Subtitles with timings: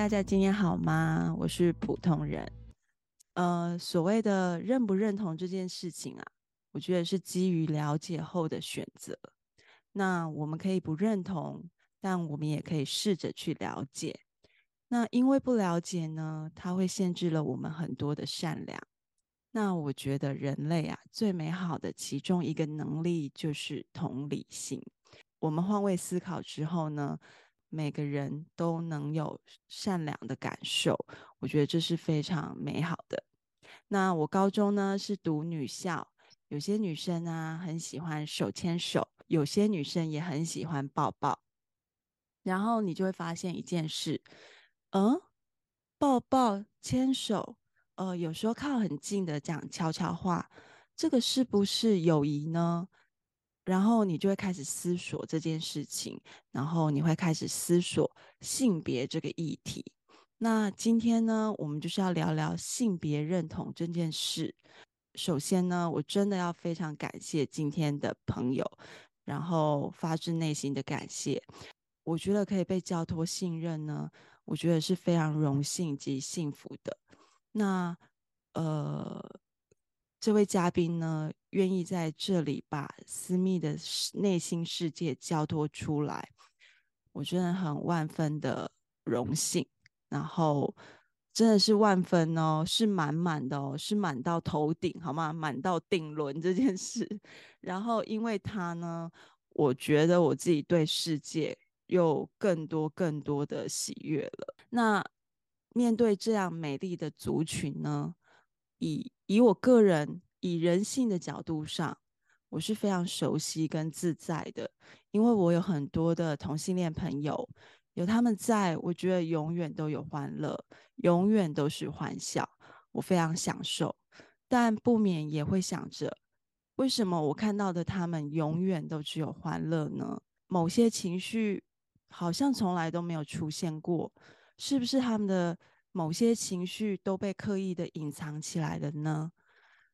[0.00, 1.36] 大家今天好吗？
[1.38, 2.50] 我是普通人。
[3.34, 6.24] 呃，所谓的认不认同这件事情啊，
[6.72, 9.14] 我觉得是基于了解后的选择。
[9.92, 11.62] 那我们可以不认同，
[12.00, 14.18] 但我们也可以试着去了解。
[14.88, 18.80] 那因为不了解呢，它会限制了我们很多的善良。
[19.50, 24.82] 那我觉得人类啊，最美好的其中一个能力就是同理心。
[25.40, 27.18] 我们换位思考之后呢，
[27.70, 30.98] 每个人都能有善良的感受，
[31.38, 33.24] 我觉得这是非常美好的。
[33.88, 36.12] 那我高中呢是读女校，
[36.48, 41.40] 有些女生啊很喜欢手牵手，有些女生也很喜欢抱抱。
[42.42, 44.20] 然后你就会发现一件事，
[44.90, 45.20] 嗯，
[45.98, 47.56] 抱抱、牵手，
[47.96, 50.50] 呃，有时候靠很近的讲悄悄话，
[50.96, 52.88] 这个是不是友谊呢？
[53.64, 59.84] 然后你就会开始思索这件事情，然后你会开始思索性别这个议题。
[60.38, 64.54] 那今天呢，我们就是要聊聊性别认同这件事。
[65.14, 68.64] 首先呢，我真的要非常感谢今天的朋友，
[69.24, 71.42] 然后发自内心的感谢。
[72.04, 74.10] 我觉得可以被交托信任呢，
[74.44, 76.96] 我觉得是非常荣幸及幸福的。
[77.52, 77.96] 那
[78.54, 79.22] 呃。
[80.22, 83.76] 这位嘉宾呢，愿意在这里把私密的
[84.14, 86.28] 内心世界交托出来，
[87.12, 88.70] 我真的很万分的
[89.04, 89.66] 荣幸。
[90.08, 90.74] 然后
[91.32, 95.32] 真的是万分哦，是满满的哦，是满到头顶，好吗？
[95.32, 97.08] 满到顶轮这件事。
[97.60, 99.08] 然后因为他呢，
[99.50, 104.54] 我觉得我自己对世界有更多更多的喜悦了。
[104.70, 105.04] 那
[105.72, 108.12] 面对这样美丽的族群呢，
[108.78, 111.96] 以以我个人以人性的角度上，
[112.48, 114.70] 我是非常熟悉跟自在的，
[115.10, 117.48] 因为我有很多的同性恋朋友，
[117.94, 120.58] 有他们在，我觉得永远都有欢乐，
[120.96, 122.48] 永远都是欢笑，
[122.92, 123.94] 我非常享受。
[124.48, 126.16] 但不免也会想着，
[126.76, 130.20] 为什么我看到的他们永远都只有欢乐呢？
[130.46, 131.62] 某些情绪
[132.08, 134.12] 好像从来都没有出现过，
[134.58, 135.56] 是不是他们的？
[135.92, 139.32] 某些情绪都被刻意的隐藏起来了呢？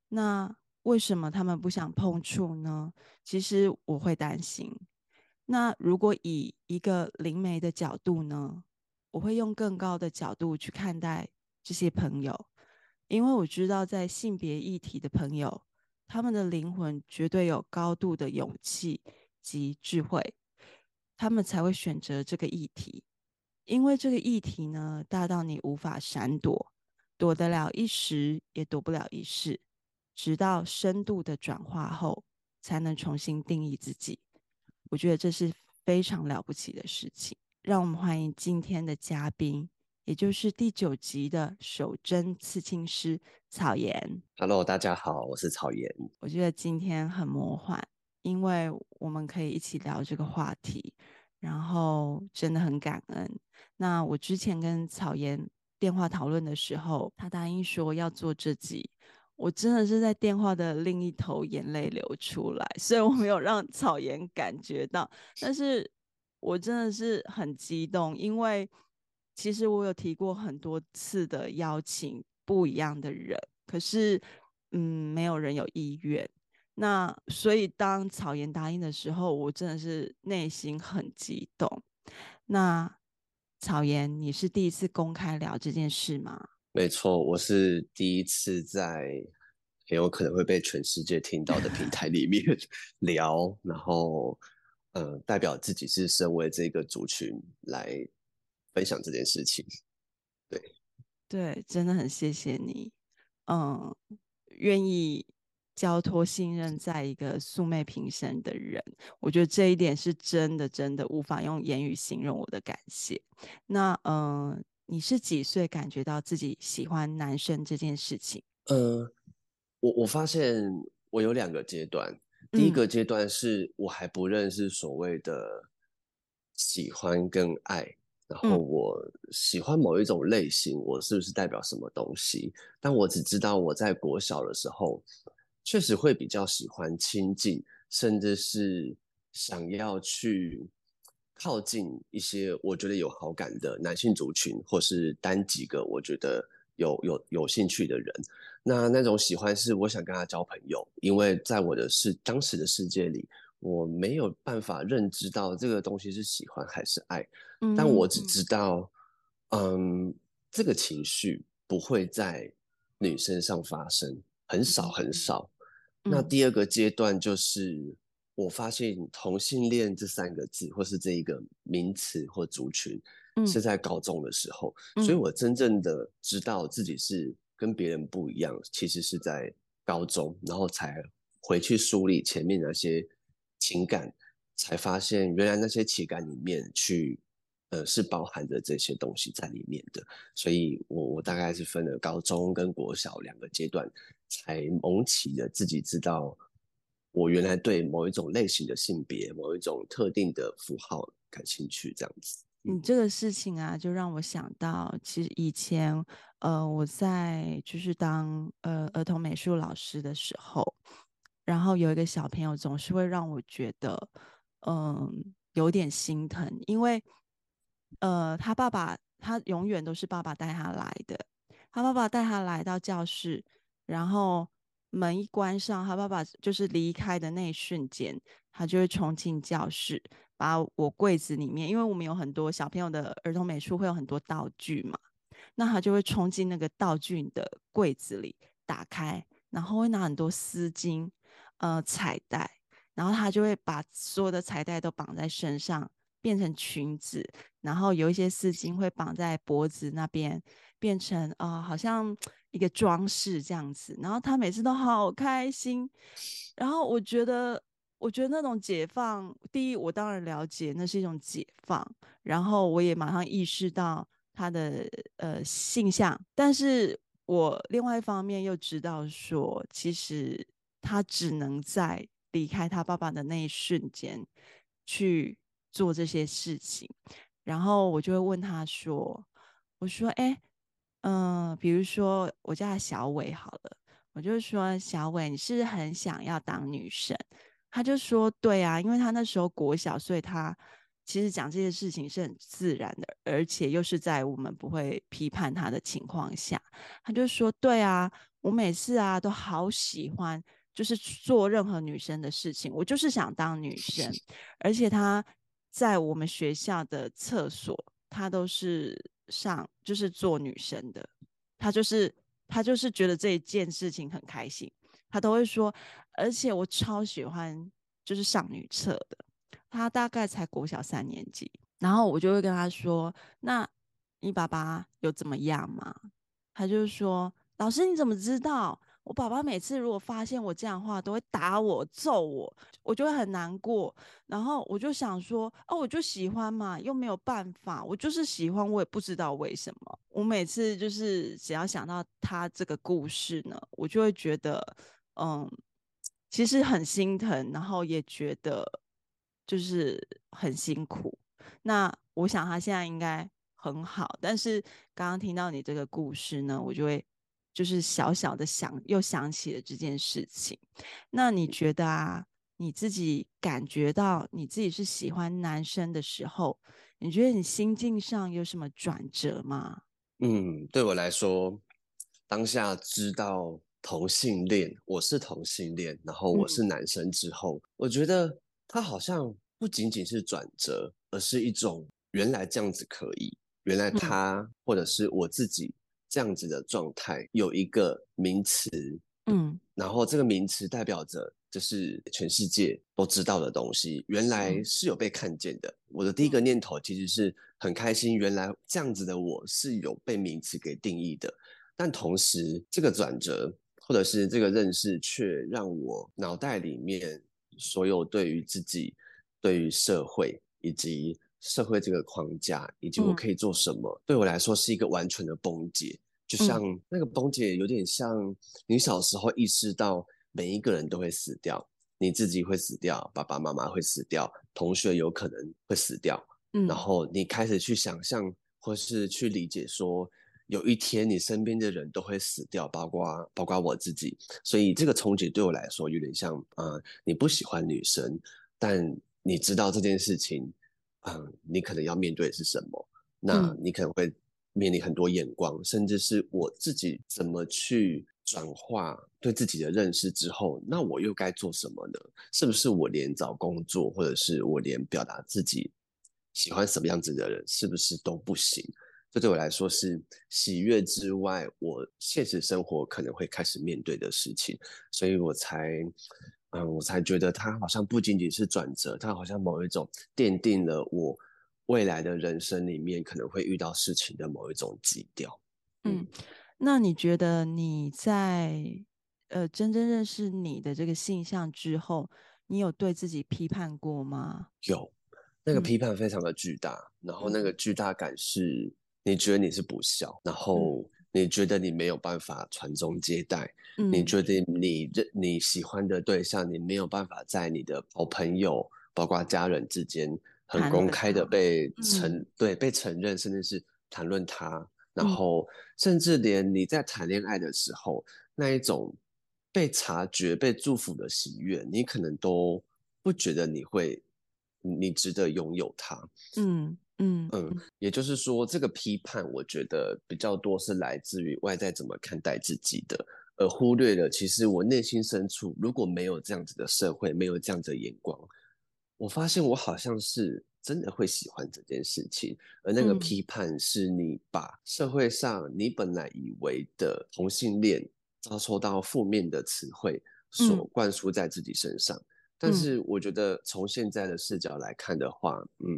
[0.08, 2.92] 那为什么他们不想碰触呢？
[3.24, 4.72] 其实我会担心。
[5.46, 8.62] 那如果以一个灵媒的角度呢，
[9.10, 11.28] 我会用更高的角度去看待
[11.62, 12.46] 这些朋友，
[13.08, 15.62] 因为我知道在性别议题的朋友，
[16.06, 19.00] 他们的灵魂绝对有高度的勇气
[19.42, 20.34] 及智慧，
[21.16, 23.02] 他们才会选择这个议题。
[23.64, 26.72] 因为这个议题呢，大到你无法闪躲，
[27.18, 29.60] 躲得了一时，也躲不了一世，
[30.16, 32.24] 直到深度的转化后，
[32.62, 34.18] 才能重新定义自己。
[34.90, 35.52] 我觉得这是
[35.84, 37.36] 非常了不起的事情。
[37.62, 39.68] 让我们欢迎今天的嘉宾，
[40.04, 44.22] 也就是第九集的手针刺青师草岩。
[44.38, 45.88] Hello，大家好，我是草岩。
[46.20, 47.80] 我觉得今天很魔幻，
[48.22, 50.94] 因为我们可以一起聊这个话题。
[51.38, 53.38] 然后真的很感恩。
[53.76, 55.38] 那我之前跟草岩
[55.78, 58.88] 电话讨论的时候，他答应说要做这集，
[59.36, 65.08] 我真的是在电话的另一头眼泪流出来， 所以我没有让草颜感觉到，
[65.40, 65.88] 但是
[66.40, 68.68] 我真的是很激动，因为
[69.34, 74.20] 其实我有提过很多次的邀请不一样的人，可是
[74.72, 76.28] 嗯，没有人有意愿。
[76.78, 81.82] 那所以，当草颜答应的时候，我真的是内心很激动。
[82.46, 82.98] 那
[83.60, 86.38] 草颜，你是第一次公开聊这件事吗？
[86.76, 89.08] 没错，我是第一次在
[89.88, 92.44] 很有可能会被全世界听到的平台里面
[93.00, 94.38] 聊，然后
[94.92, 97.32] 呃，代表自己是身为这个族群
[97.62, 98.06] 来
[98.74, 99.64] 分享这件事情。
[100.50, 100.60] 对，
[101.26, 102.92] 对，真的很谢谢你，
[103.46, 103.96] 嗯，
[104.48, 105.24] 愿意。
[105.74, 108.82] 交托信任在一个素昧平生的人，
[109.20, 113.20] 我觉得这一点是真的，真的无法用言语形容我的感谢。
[113.66, 118.42] 那嗯、你是几岁感觉到自己喜欢男生这件事情？
[118.66, 119.10] 呃，
[119.80, 120.62] 我我发现
[121.10, 122.18] 我有两个阶段，
[122.50, 125.68] 第一个阶段是我还不认识所谓的
[126.54, 127.96] 喜欢跟爱，嗯、
[128.28, 132.52] 然后我喜欢某一种类型，我是不是代表什么东西？
[132.80, 135.02] 但我只知道我在国小的时候。
[135.68, 137.60] 确实会比较喜欢亲近，
[137.90, 138.96] 甚至是
[139.32, 140.64] 想要去
[141.38, 146.42] 靠近一些我觉得有好感的男性族群，或是单几个我觉得
[146.76, 148.12] 有有有兴趣的人。
[148.62, 153.28] 那那种喜欢是我想跟他交朋友，因为在我的世当时的世界里，
[153.60, 157.26] 我没有办法认知到这个东西是喜欢还是爱，
[157.76, 158.90] 但我只知道
[159.50, 160.12] 嗯，
[160.50, 162.52] 这个情绪不会在
[162.98, 165.48] 女生上发生，很少很少。
[166.04, 167.94] 嗯、那第二个阶段就是，
[168.36, 173.02] 我发现同性恋这三个字，或是这一个名词或族群，
[173.44, 179.52] 是在高中的时候，嗯、所以我真正的知道自己是跟别人不一样，其实是在
[179.84, 181.02] 高中，然后才
[181.40, 183.04] 回去梳理前面那些
[183.58, 184.14] 情感，
[184.54, 187.18] 才发现原来那些情感里面去。
[187.70, 190.00] 呃，是包含着这些东西在里面的，
[190.36, 193.90] 所以我我大概是分了高中跟国小两个阶段，
[194.28, 196.38] 才萌起的自己知道，
[197.16, 202.44] 我原来对某一种类型的性别、某一种特定的符号感兴趣，这样子。
[202.60, 206.04] 你这个事情啊，就让我想到，其实以前
[206.40, 210.62] 呃，我在就是当呃儿童美术老师的时候，
[211.46, 213.96] 然后有一个小朋友总是会让我觉得，
[214.66, 215.12] 嗯、呃，
[215.54, 217.02] 有点心疼，因为。
[218.00, 221.16] 呃，他爸爸，他永远都是爸爸带他来的。
[221.72, 223.42] 他爸爸带他来到教室，
[223.86, 224.46] 然后
[224.90, 228.20] 门一关上，他爸爸就是离开的那一瞬间，
[228.52, 230.02] 他就会冲进教室，
[230.36, 234.98] 把我柜子里面，因为我们有很多小朋友的儿童美术会有很多道具嘛，
[235.56, 241.10] 那他就会冲进那个道具的柜子里，打开，然后会拿很多丝巾，
[241.58, 242.50] 呃，彩带，
[242.94, 245.90] 然后他就会把所有的彩带都绑在身上。
[246.22, 247.24] 变成裙子，
[247.60, 250.42] 然后有一些丝巾会绑在脖子那边，
[250.76, 252.16] 变成啊、呃，好像
[252.56, 253.96] 一个装饰这样子。
[254.02, 255.88] 然后他每次都好开心。
[256.56, 257.62] 然后我觉得，
[257.98, 261.86] 我觉得那种解放，第一，我当然了解那是一种解放。
[262.22, 264.88] 然后我也马上意识到他的
[265.18, 270.44] 呃性向，但是我另外一方面又知道说，其实
[270.80, 274.26] 他只能在离开他爸爸的那一瞬间
[274.84, 275.38] 去。
[275.72, 276.88] 做这些事情，
[277.44, 279.22] 然后我就会问他说
[279.78, 280.40] ：“我说，哎，
[281.06, 283.76] 嗯、呃，比如说我叫他小伟好了，
[284.12, 287.16] 我就说小伟，你是不是很想要当女生？”
[287.70, 290.56] 他就说：“对啊，因为他那时候国小，所以他
[291.04, 296.60] 其实讲这些事情是很自然的，而且又是在我们不会批判他的情况下。”
[297.04, 298.10] 他就说：“对啊，
[298.40, 300.42] 我每次啊都好喜欢，
[300.74, 304.12] 就是做任何女生的事情，我就是想当女生，
[304.58, 305.24] 而且他。”
[305.76, 307.76] 在我们学校的厕所，
[308.08, 311.08] 他都是上就是做女生的，
[311.58, 312.14] 他就是
[312.46, 314.70] 他就是觉得这一件事情很开心，
[315.08, 315.74] 他都会说，
[316.12, 317.70] 而且我超喜欢
[318.04, 319.18] 就是上女厕的。
[319.68, 323.68] 他大概才国小三年级，然后我就会跟他说：“那
[324.20, 325.94] 你爸爸有怎么样吗？”
[326.54, 333.94] 他就说：“老师你怎么知道？”我爸爸每次如果发现我这样的话，都会打我、揍我，我就会很难过。
[334.26, 339.98] 然后我就想说，哦，我就喜欢嘛，又没有办法，我就是喜欢，我也不知道为什么。
[340.08, 344.60] 我每次就是只要想到他这个故事呢，我就会觉得，
[345.14, 345.48] 嗯，
[346.28, 348.66] 其实很心疼，然后也觉得
[349.46, 349.96] 就是
[350.32, 351.16] 很辛苦。
[351.62, 354.60] 那我想他现在应该很好，但是
[354.96, 357.06] 刚刚听到你这个故事呢，我就会。
[357.56, 360.58] 就是小小的想，又想起了这件事情。
[361.08, 362.26] 那你觉得啊，
[362.58, 366.58] 你自己感觉到你自己是喜欢男生的时候，
[366.98, 369.84] 你觉得你心境上有什么转折吗？
[370.18, 371.58] 嗯，对我来说，
[372.28, 385.74] 当下知道同性恋，我是同性恋，然后我是男生之后，嗯，我觉得他好像不仅仅是转折，而是一种原来这样子可以，原来他，嗯，或者是我自己。
[386.08, 388.70] 这样子的状态有一个名词，
[389.26, 395.74] 嗯，然后这个名词代表着就是全世界都知道的东西，原来是有被看见的。
[395.88, 401.32] 我的第一个念头其实是很开心，原来这样子的我是有被名词给定义的。
[401.76, 407.22] 但同时，这个转折或者是这个认识，却让我脑袋里面
[407.58, 408.94] 所有对于自己、
[409.40, 415.98] 对于社会以及社会这个框架以及我可以做什么，嗯、对我来说是一个完全的崩解。
[416.26, 418.34] 就像那个崩解，有点像
[418.66, 421.64] 你小时候意识到每一个人都会死掉，
[421.98, 426.20] 你自己会死掉，爸爸妈妈会死掉，同学有可能会死掉。
[426.54, 430.10] 嗯，然后你开始去想象或是去理解，说
[430.48, 434.18] 有一天你身边的人都会死掉，包括包括我自己。
[434.42, 438.18] 所以这个冲击对我来说有点像，呃，你不喜欢女生，
[438.58, 440.52] 但你知道这件事情。
[441.08, 442.88] 嗯，你可能要面对的是什么？
[443.20, 444.12] 那你可能会
[444.52, 451.98] 面临很多眼光，嗯，甚至是我自己怎么去转化对自己的认识之后，那我又该做什么呢？
[452.32, 455.70] 是不是我连找工作，或者是我连表达自己
[456.32, 458.64] 喜欢什么样子的人，是不是都不行？
[459.12, 464.58] 这对我来说是喜悦之外，我现实生活可能会开始面对的事情，
[464.90, 465.82] 所以我才，
[466.50, 471.16] 嗯，我才觉得它好像不仅仅是转折，它好像某一种奠定了我
[471.66, 475.40] 未来的人生里面可能会遇到事情的某一种基调。
[475.84, 476.06] 嗯，嗯，
[476.58, 478.62] 那你觉得你在
[479.28, 482.10] 呃真正认识你的这个性向之后，
[482.46, 484.48] 你有对自己批判过吗？
[484.62, 484.92] 有，
[485.44, 486.72] 那个批判非常的巨大，
[487.02, 488.74] 嗯、然后那个巨大感是。
[489.08, 490.84] 你觉得你是不孝，然后
[491.16, 508.04] 你觉得你没有办法传宗接代，嗯、你觉得你你喜欢的对象，你没有办法在你的好朋友，包括家人之间很公开的被承、嗯、对被承认，甚至是谈论他，然后甚至连你在谈恋爱的时候，
[508.34, 508.94] 那一种
[509.50, 512.62] 被察觉、被祝福的喜悦，你可能都
[513.02, 514.02] 不觉得你会，
[514.60, 516.06] 你值得拥有他，
[516.36, 516.76] 嗯。
[516.98, 522.96] 嗯嗯，也就是说，这个批判我觉得比较多是来自于外在怎么看待自己的，
[523.36, 528.18] 而忽略了其实我内心深处如果没有这样子的社会，没有这样子的眼光，
[528.96, 532.34] 我发现我好像是真的会喜欢这件事情。
[532.62, 537.86] 而那个批判是你把社会上你本来以为的同性恋
[538.22, 542.00] 遭受到负面的词汇所灌输在自己身上。
[542.38, 545.76] 但是我觉得从现在的视角来看的话，嗯。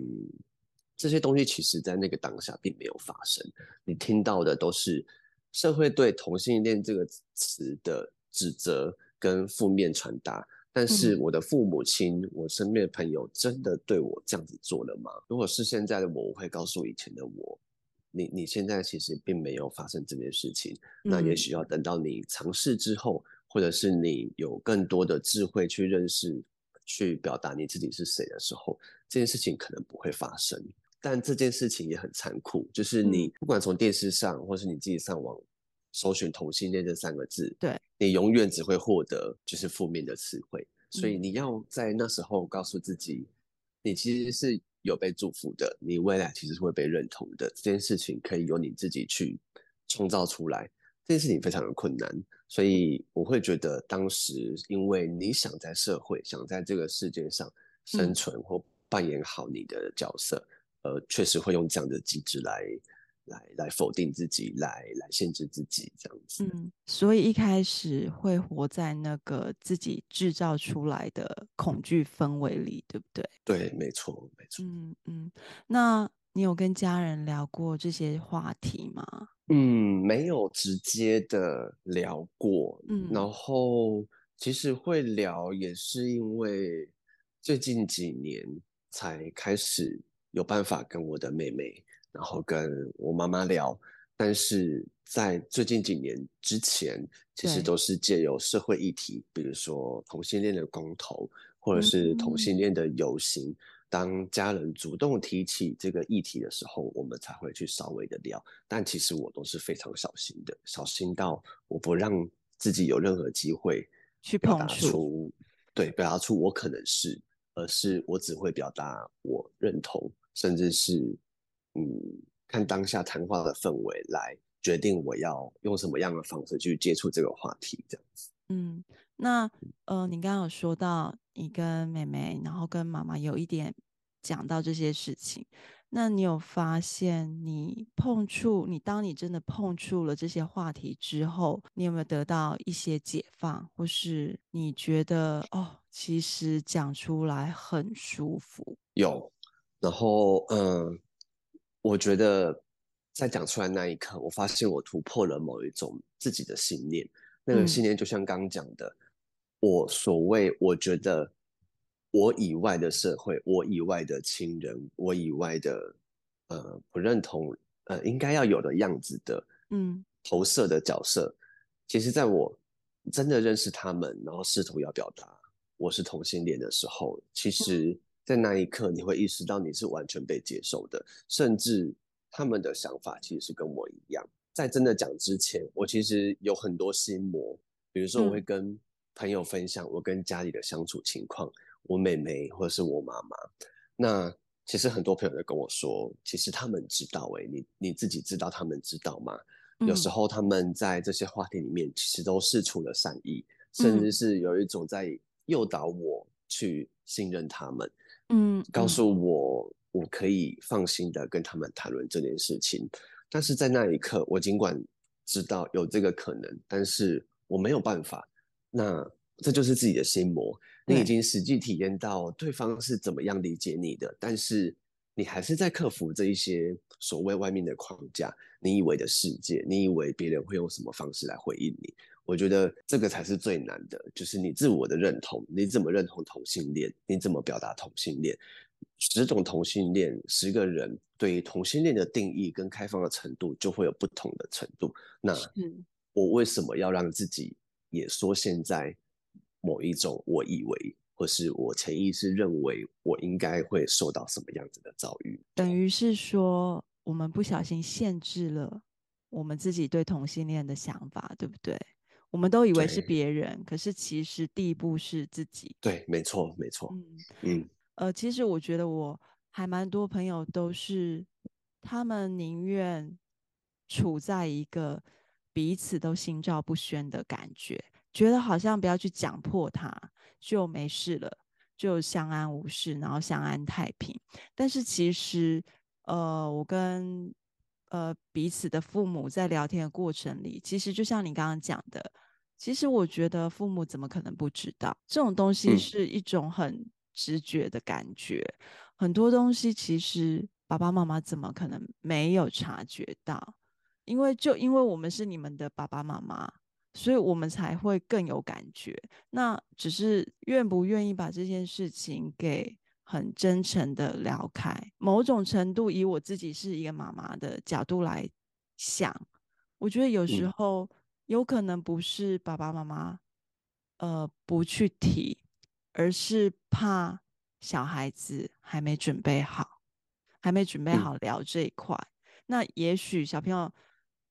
[0.99, 3.49] 这些东西其实，在那个当下并没有发生。
[3.85, 5.02] 你听到的都是
[5.52, 10.47] 社会对同性恋这个词的指责跟负面传达。
[10.73, 15.11] 但是，我的父母亲、嗯、我身边的朋友，真的对我这样子做了吗？
[15.28, 17.59] 如果是现在的我，我会告诉以前的我：
[18.11, 20.76] 你你现在其实并没有发生这件事情。
[21.05, 26.40] 嗯、那也许要等到你尝试之后，或者是你有更多的智慧去认识、
[26.85, 28.78] 去表达你自己是谁的时候，
[29.09, 30.61] 这件事情可能不会发生。
[31.00, 35.40] 但这件事情也很残酷，就是你不管从电视上，或是你自己上网
[35.93, 40.67] 搜寻“同性恋”这三个字，对，你永远只会获得就是负面的词汇。
[40.90, 43.26] 所以你要在那时候告诉自己，
[43.83, 47.49] 你其实是有被祝福的，你未来其实是会被认同的。
[47.55, 49.38] 这件事情可以由你自己去
[49.87, 50.69] 创造出来，
[51.05, 52.11] 这件事情非常的困难。
[52.49, 57.52] 所以我会觉得，当时因为你想在社会，想在这个世界上
[57.85, 60.43] 生存或扮演好你的角色。
[60.82, 62.62] 呃，确实会用这样的机制来，
[63.26, 66.44] 来，来否定自己，来，来限制自己，这样子。
[66.44, 73.28] 嗯，所以一开始会活在那个自己制造出来的恐惧氛围里，对不对？
[73.44, 74.64] 对，没错，没错。
[74.64, 75.32] 嗯嗯，
[75.66, 79.04] 那你有跟家人聊过这些话题吗？
[79.49, 82.80] 嗯，没有直接的聊过。
[82.88, 84.06] 嗯，然后
[84.37, 86.88] 其实会聊，也是因为
[87.40, 88.44] 最近几年
[88.90, 90.00] 才开始。
[90.32, 91.82] 有办法跟我的妹妹，
[92.12, 93.78] 然后跟我妈妈聊，
[94.16, 97.02] 但是在最近几年之前，
[97.35, 103.56] 其实都是借由社会议题，比如说同性恋的公投，或者是同性恋的游行，嗯、
[103.88, 108.44] 当家人主动提起这个议题的时候，我们才会去稍微的聊。
[108.66, 113.88] 但其实我都是非常小心的，小心到我不让自己有任何机会
[114.20, 115.32] 去表达出，
[115.73, 117.18] 对，表达出我可能是。
[117.59, 120.97] 而是我只会表达我认同，甚至是
[121.75, 122.00] 嗯，
[122.47, 128.31] 看当下谈话的氛围来决定我要用什么样的方式去接触这个话题，这样子。
[128.50, 128.85] 嗯，
[129.17, 129.50] 那
[129.87, 133.75] 呃，你刚刚有说到你跟妹妹，然后跟妈妈有一点
[134.23, 135.45] 讲到这些事情。
[135.90, 148.76] 那你有发现，你碰触你，当你真的碰触了这些话题之后，你有没有得到一些解放，或是你觉得哦，其实讲出来很舒服？
[148.92, 149.33] 有，
[149.80, 150.99] 然后嗯，
[151.80, 152.62] 我觉得
[153.14, 157.09] 在讲出来那一刻，我发现我突破了某一种自己的信念。
[157.45, 159.00] 那个信念就像刚刚讲的，嗯、
[159.61, 161.33] 我所谓我觉得。
[162.19, 165.95] 我以外的社会，我以外的亲人，我以外的
[166.49, 171.39] 呃不认同呃应该要有的样子的，嗯，投射的角色，嗯、
[171.87, 172.59] 其实在我
[173.13, 175.39] 真的认识他们，然后试图要表达
[175.77, 181.95] 我是同性恋的时候，其实，在那一刻你会意识到你是完全被接受的，甚至
[182.33, 184.29] 他们的想法其实是跟我一样。
[184.53, 187.57] 在真的讲之前，我其实有很多心魔，
[187.93, 188.77] 比如说我会跟
[189.15, 191.49] 朋友分享我跟家里的相处情况。
[191.88, 193.37] 我妹妹或者是我妈妈，
[193.97, 194.33] 那
[194.64, 199.37] 其实很多朋友都跟我说，其实他们知道、欸，哎，你你自己知道他们知道吗？
[199.80, 207.90] 嗯、有时候他们在这些话题里面，其实都是出了善意，甚至是有一种在诱导我去信任他们，
[208.28, 212.87] 嗯，告诉我我可以放心的跟他们谈论这件事情。
[213.30, 214.78] 但是在那一刻，我尽管
[215.25, 218.28] 知道有这个可能，但是我没有办法。
[218.71, 219.02] 那
[219.38, 220.54] 这就是自己的心魔。
[220.88, 224.75] 你已经实际体验到对方是怎么样理解你的，但是
[225.14, 231.92] 你还是在克服这一些所谓外面的框架，你以为的世界，你以为别人会用什么方式来回应你？
[232.25, 236.92] 我觉得这个才是最难的，就是你自我的认同，你怎么认同同性恋？
[237.07, 238.37] 你怎么表达同性恋？
[238.99, 244.92] 十种同性恋，十个人对于同性恋的定义跟开放的程度就会有不同的程度。
[245.21, 245.35] 那
[246.12, 247.57] 我为什么要让自己
[247.90, 248.95] 也说现在
[249.61, 255.41] 某一种我以为或是我潜意识认为我应该会受到什么样子的遭遇？
[255.55, 258.81] 等于是说，我们不小心限制了
[259.29, 261.77] 我们自己对同性恋的想法，对不对？
[262.31, 265.75] 我们都以为是别人，可是其实第一步是自己。
[265.81, 266.93] 对，没错，没错。
[266.93, 267.69] 嗯嗯。
[267.95, 269.19] 呃，其实我觉得我
[269.50, 271.27] 还蛮多朋友都是，
[271.83, 273.19] 他们宁愿
[273.88, 275.03] 处在一个
[275.53, 277.83] 彼此都心照不宣的感觉，
[278.19, 279.89] 觉得好像不要去讲破它
[280.41, 281.39] 就没事了，
[281.77, 284.13] 就相安无事，然后相安太平。
[284.57, 285.63] 但是其实，
[286.03, 287.33] 呃，我跟
[287.91, 292.13] 呃，彼此的父母在聊天的过程里，其实就像你刚刚讲的，
[292.57, 294.97] 其实我觉得父母怎么可能不知道？
[295.07, 296.85] 这种东西是一种很
[297.15, 303.55] 直觉的感觉，嗯、很多东西其实爸爸妈妈怎么可能没有察觉到？
[304.05, 306.52] 因为就因为我们是你们的爸爸妈妈，
[306.99, 309.00] 所以我们才会更有感觉。
[309.30, 312.76] 那只是愿不愿意把这件事情给。
[313.11, 318.28] 很真诚的聊开，某种程度以我自己是一个妈妈的角度来
[318.76, 319.19] 想，
[319.78, 320.87] 我觉得有时候
[321.25, 323.19] 有可能不是爸爸妈妈，
[323.97, 325.39] 呃，不去提，
[325.95, 327.19] 而是怕
[327.63, 329.80] 小孩子还没准备好，
[330.41, 331.97] 还没准备好聊这一块。
[332.45, 333.73] 那也许小朋友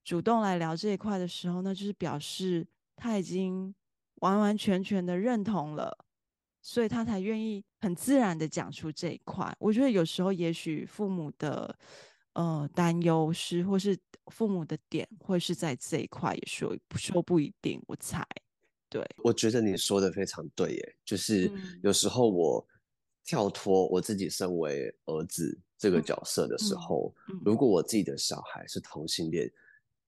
[0.08, 2.65] 主动来聊这一块的时候，那就是表示
[2.96, 3.76] 他已经
[4.22, 6.06] 完完全全的认同了。
[6.62, 9.54] 所以他才愿意很自然的讲出这一块。
[9.60, 11.78] 我觉得有时候也许父母的
[12.34, 17.82] 呃担忧是，或是父母的点会是在这一块，也说说不一定。
[17.86, 18.26] 我猜，
[18.89, 19.06] 对。
[19.17, 21.52] 我觉得你说的非常对耶，就是
[21.84, 22.65] 有时候我
[23.26, 29.52] 跳脱我自己身为儿子这个角色的时候，嗯嗯、如果我自己的小孩是同性恋，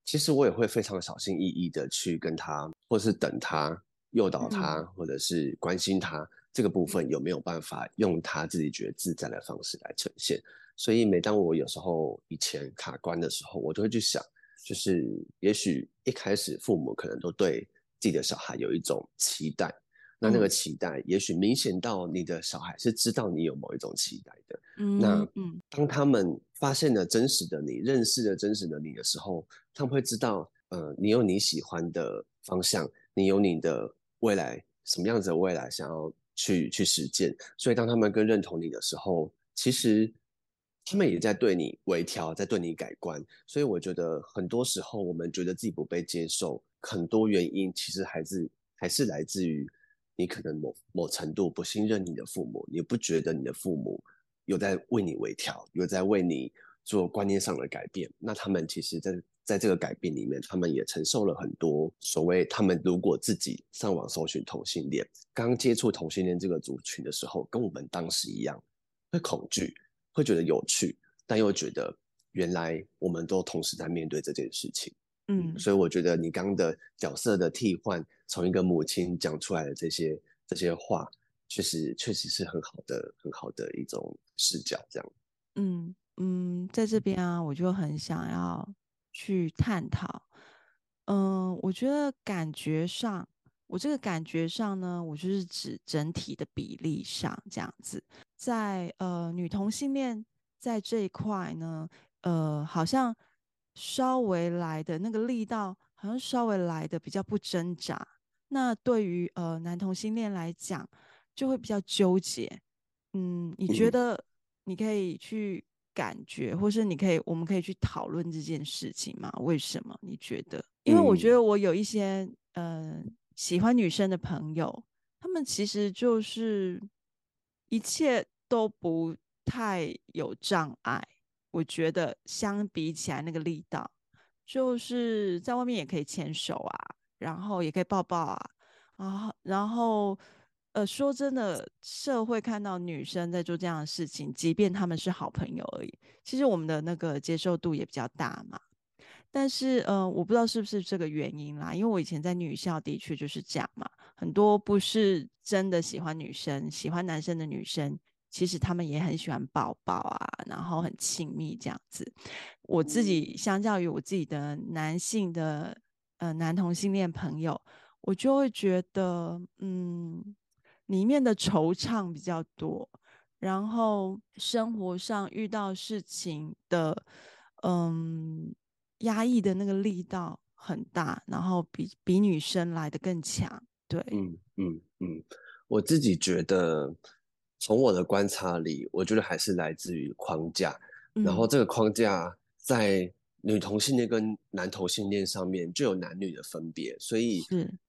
[0.09, 6.27] 其实我也会非常小心翼翼的去跟他，或是等他，诱导他，或者是关心他。
[6.51, 10.41] 这个部分有没有办法用他自己觉得自在的方式来呈现？
[10.75, 14.19] 所以每当我有时候以前卡关的时候，我就会去想，
[14.65, 15.07] 就是
[15.41, 17.61] 也许一开始父母可能都对
[17.99, 19.71] 自己的小孩有一种期待，
[20.19, 24.59] 那那个期待也许明显到你的小孩是知道你有某一种期待的。
[24.77, 25.27] 嗯，那
[25.69, 36.13] 当他们发现了真实的你，认识了真实的你的时候，他们会知道，呃，你有你喜欢的方向，你有你的未来，什么样子的未来想要。
[36.41, 40.09] 去去实践，所以当他们更认同你的时候，其实
[40.85, 43.21] 他们也在对你微调，在对你改观。
[43.45, 49.69] 所以我觉得很多时候我们觉得自己不被接受，很多原因其实还是还是来自于
[50.19, 54.03] 你可能某某程度不信任你的父母，你不觉得你的父母
[54.43, 56.51] 有在为你微调，有在为你
[56.83, 58.11] 做观念上的改变。
[58.19, 59.17] 那他们其实在。
[59.45, 65.03] 在这个改变里面，他们也承受了很多所谓他们如果自己上网搜寻同性恋，
[65.33, 68.63] 刚接触同性恋这个族群的时候，跟我们当时一样，
[69.11, 69.73] 会恐惧，
[70.11, 71.91] 会觉得有趣，但又觉得
[72.33, 74.93] 原来我们都同时在面对这件事情。
[75.29, 81.05] 嗯，所以我觉得你刚刚的角色的替换，从一个母亲讲出来的这些这些话，
[81.49, 84.79] 确实确实是很好的很好的一种视角。
[84.89, 85.11] 这样，
[85.55, 88.73] 嗯嗯，在这边啊，我就很想要。
[89.11, 90.21] 去探讨，
[91.05, 93.27] 嗯、我觉得感觉上，
[93.65, 98.01] 我这个感觉上呢，我就是指整体的比例上这样子，
[98.35, 100.23] 在呃女同性恋
[100.59, 101.89] 在这一块呢，
[102.21, 103.13] 呃，好像
[103.73, 108.07] 稍微来的那个力道，好像稍微来的比较不挣扎。
[108.49, 110.87] 那对于呃男同性恋来讲，
[111.33, 112.61] 就会比较纠结。
[113.13, 114.21] 嗯，你觉得
[114.65, 115.63] 你可以去？
[115.91, 119.29] 感觉，或是你可以，我们可以去讨论这件事情吗？
[119.39, 120.63] 为什么你觉得？
[120.83, 122.21] 因为我觉得我有一些
[122.53, 123.03] 嗯、呃、
[123.35, 124.83] 喜欢女生的朋友，
[125.19, 126.81] 他们其实就是
[127.67, 131.05] 一切都不太有障碍。
[131.51, 133.91] 我觉得相比起来，那个力道
[134.45, 138.39] 就是在外面也可以牵手啊，然后也可以抱抱啊，
[138.97, 140.17] 啊，然后。
[140.73, 148.59] 呃，说真的，社会看到女生在做这样的事情，即便他们是好朋友而已，其实我们的那个接受度也比较大嘛。
[149.31, 157.97] 但是呃，我不知道是不是这个原因啦，因为我以前在女校的确就是这样嘛，很多不是真的喜欢女生、喜欢男生的女生，
[158.29, 162.09] 其实他们也很喜欢抱抱啊，然后很亲密这样子。
[162.61, 165.75] 我自己相较于我自己的男性的
[166.19, 167.59] 呃男同性恋朋友，
[168.01, 170.23] 我就会觉得嗯，
[170.85, 172.89] 里面的惆怅比较多，
[173.39, 177.03] 然后生活上遇到事情的
[177.63, 178.55] 嗯。
[179.03, 183.63] 压抑的那个力道很大，然后比比女生来的更强。
[183.87, 185.23] 对，嗯嗯嗯，
[185.69, 186.93] 我自己觉得，
[187.59, 190.77] 从我的观察里，我觉得还是来自于框架。
[191.15, 193.09] 嗯、然后这个框架在
[193.41, 197.43] 女同性恋跟男同性恋上面就有男女的分别，所以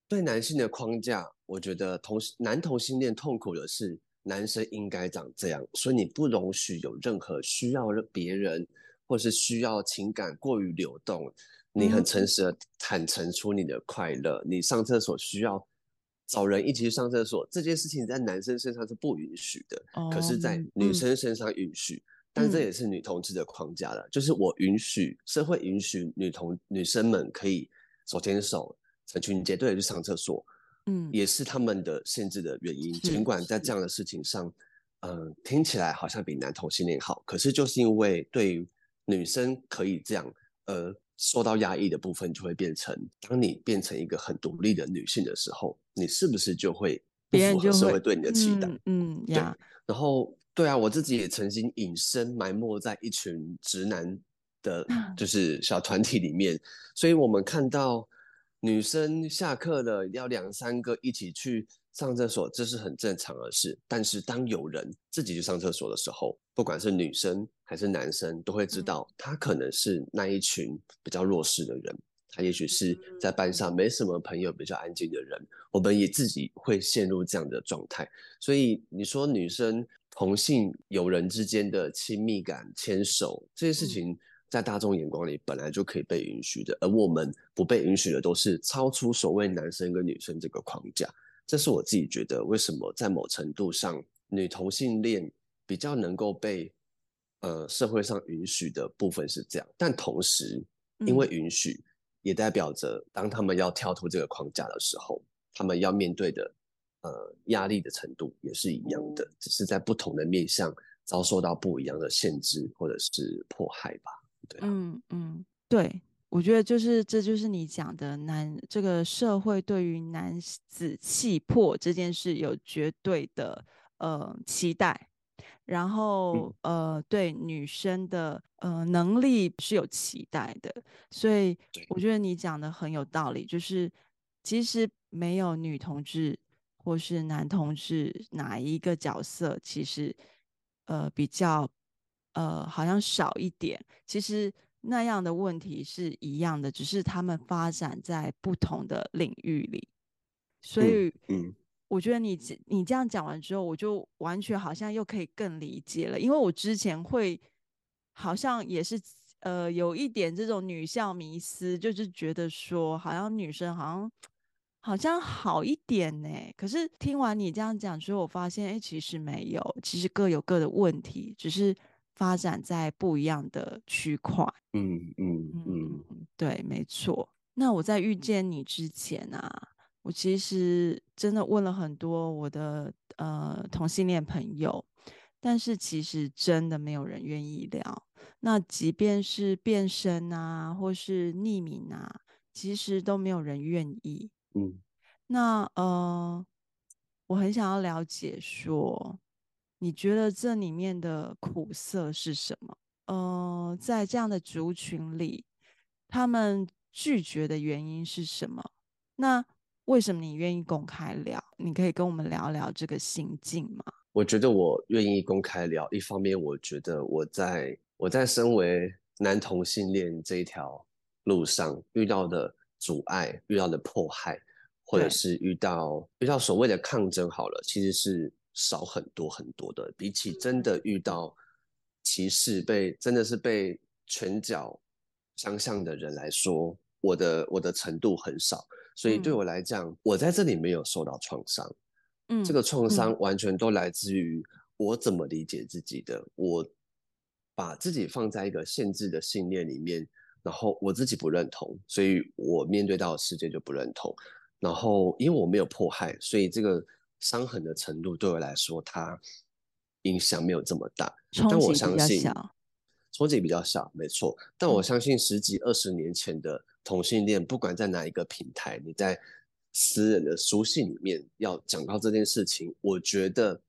[0.09, 8.67] 对男性的框架，我觉得同男同性恋痛苦的是男生应该长这样，所以你不容许有任何需要别人。
[9.11, 11.35] 或是需要情感过于流动，
[11.73, 15.67] 你很诚实的坦诚出你的快乐，嗯、你上厕所需要
[16.29, 21.97] 找人一起去上厕所，这件事情在男生身上是不允许的，哦、可是，在女生身上允许。
[21.97, 22.03] 嗯、
[22.41, 27.69] 但这也是女同志的框架了，嗯、就是我允许社会允许女同女生们可以
[28.07, 28.77] 手牵手
[29.07, 30.45] 成群结队的去上厕所，
[30.87, 32.93] 嗯，也是他们的限制的原因。
[32.95, 34.53] 尽管在这样的事情上，
[35.01, 38.67] 嗯、呃，听起来好像比男同性恋好，可是就是因为对于
[39.05, 40.33] 女生可以这样，
[40.67, 42.97] 呃，受到压抑的部分就会变成，
[43.29, 48.69] 当你变成一个很独立的女性的时候，你是不是就会不符合社会对你的期待？
[48.87, 49.37] 嗯，对。
[49.87, 54.19] 然后，对啊，我自己也曾经隐身埋没在一群直男
[54.63, 54.87] 的，
[55.17, 56.61] 就是小团体里面，
[56.95, 58.09] 所以我们看到
[58.61, 61.67] 女生下课了，要两三个一起去。
[61.93, 78.09] 上厕所这是很正常的事，但是当有人自己去上厕所的时候，不管是女生还是男生，都会知道他可能是那一群比较弱势的人，他也许是在班上没什么朋友、比较安静的人，我们也自己会陷入这样的状态。
[78.41, 84.19] 所以你说女生同性友人之间的亲密感、牵手这些事情，
[84.51, 91.09] 在大众眼光里本来就可以被允许的，而我们不被允许的都是超出所谓男生跟女生这个框架。
[91.47, 95.31] 这是我自己觉得，为什么在某程度上，女同性恋
[95.67, 96.73] 比较能够被
[97.41, 100.63] 呃社会上允许的部分是这样，但同时，
[101.07, 101.83] 因为允许，
[102.23, 105.23] 也代表着当他们要跳脱这个框架的时候，
[105.55, 106.53] 他们要面对的
[107.03, 114.11] 呃压力的程度也是一样的，只是在不同的面向遭受到不一样的限制或者是迫害吧。
[114.49, 116.03] 对啊，嗯嗯，对。
[116.29, 123.65] 我觉得就是，这就是你讲的男这个社会对于男子气魄这件事有绝对的
[123.99, 125.09] 呃期待，
[125.65, 126.55] 然后。
[126.63, 130.73] 呃对女生的呃能力是有期待的，
[131.11, 131.57] 所以
[131.89, 133.91] 我觉得你讲的很有道理，就是
[134.45, 136.39] 其实没有女同志
[136.83, 140.15] 或是男同志哪一个角色其实
[140.87, 141.69] 呃比较
[142.33, 144.53] 呃好像少一点，其实。
[144.83, 149.87] 那样的问题是一样的，只是他们发展在不同的领域里，
[150.63, 151.55] 所以，嗯，
[151.87, 157.39] 我觉得你你这样讲完之后，我就完全好像又可以更理解了，因为我之前会
[158.13, 158.99] 好像也是
[159.41, 164.11] 呃有一点这种女校迷思，就是觉得说好像女生好像
[164.81, 171.75] 好像好一点呢，可是听完你这样讲之后，我发现哎，其实没有，其实各有各的问题，只是。
[172.17, 176.05] 发展在不一样的区块，嗯嗯嗯，
[176.37, 177.27] 对，没错。
[177.55, 179.51] 那我在遇见你之前啊，
[180.03, 184.85] 我其实真的问了很多我的呃同性恋朋友，
[185.41, 188.03] 但是其实真的没有人愿意聊。
[188.41, 192.21] 那即便是变身啊，或是匿名啊，
[192.53, 194.31] 其实都没有人愿意。
[194.55, 194.79] 嗯，
[195.27, 196.45] 那呃，
[197.27, 199.19] 我很想要了解说。
[199.83, 202.77] 你觉得这里面的苦涩是什么？
[203.07, 205.47] 呃，在这样的族群里，
[206.07, 208.63] 他们拒绝的原因是什么？
[209.17, 209.43] 那
[209.87, 211.43] 为什么你愿意公开聊？
[211.57, 213.83] 你可以跟我们聊聊这个心境吗？
[214.13, 220.85] 我觉得我愿意公开聊，一方面我觉得我在我在身为男同性恋这一条
[221.25, 224.37] 路上遇到的阻碍、遇到的迫害，
[224.83, 228.33] 或者是遇到遇到所谓的抗争，好了，其实是。
[228.53, 231.35] 少很多很多的，比起真的遇到
[232.03, 234.79] 歧视，被真的是被拳脚
[235.37, 238.67] 相向的人来说，我的我的程度很少，
[238.97, 241.75] 所以对我来讲，嗯、我在这里没有受到创伤。
[242.29, 244.45] 嗯，这个创伤完全都来自于
[244.77, 246.71] 我怎么理解自己的，嗯、我
[247.55, 250.07] 把自己放在一个限制的信念里面，
[250.43, 254.15] 然后我自己不认同，所以我面对到的世界就不认同。
[254.59, 256.85] 然后因为我没有迫害，所以这个
[257.19, 259.21] 伤痕的程度对我来说，它
[260.03, 261.15] 影响没有这么大。
[261.49, 262.23] 但我相信
[263.13, 264.37] 冲击比较小，没错。
[264.59, 269.19] 但我相信十几二十年前的同性恋，不管在哪一个平台，你在
[269.73, 273.61] 私人的书信里面要讲到这件事情，我觉得。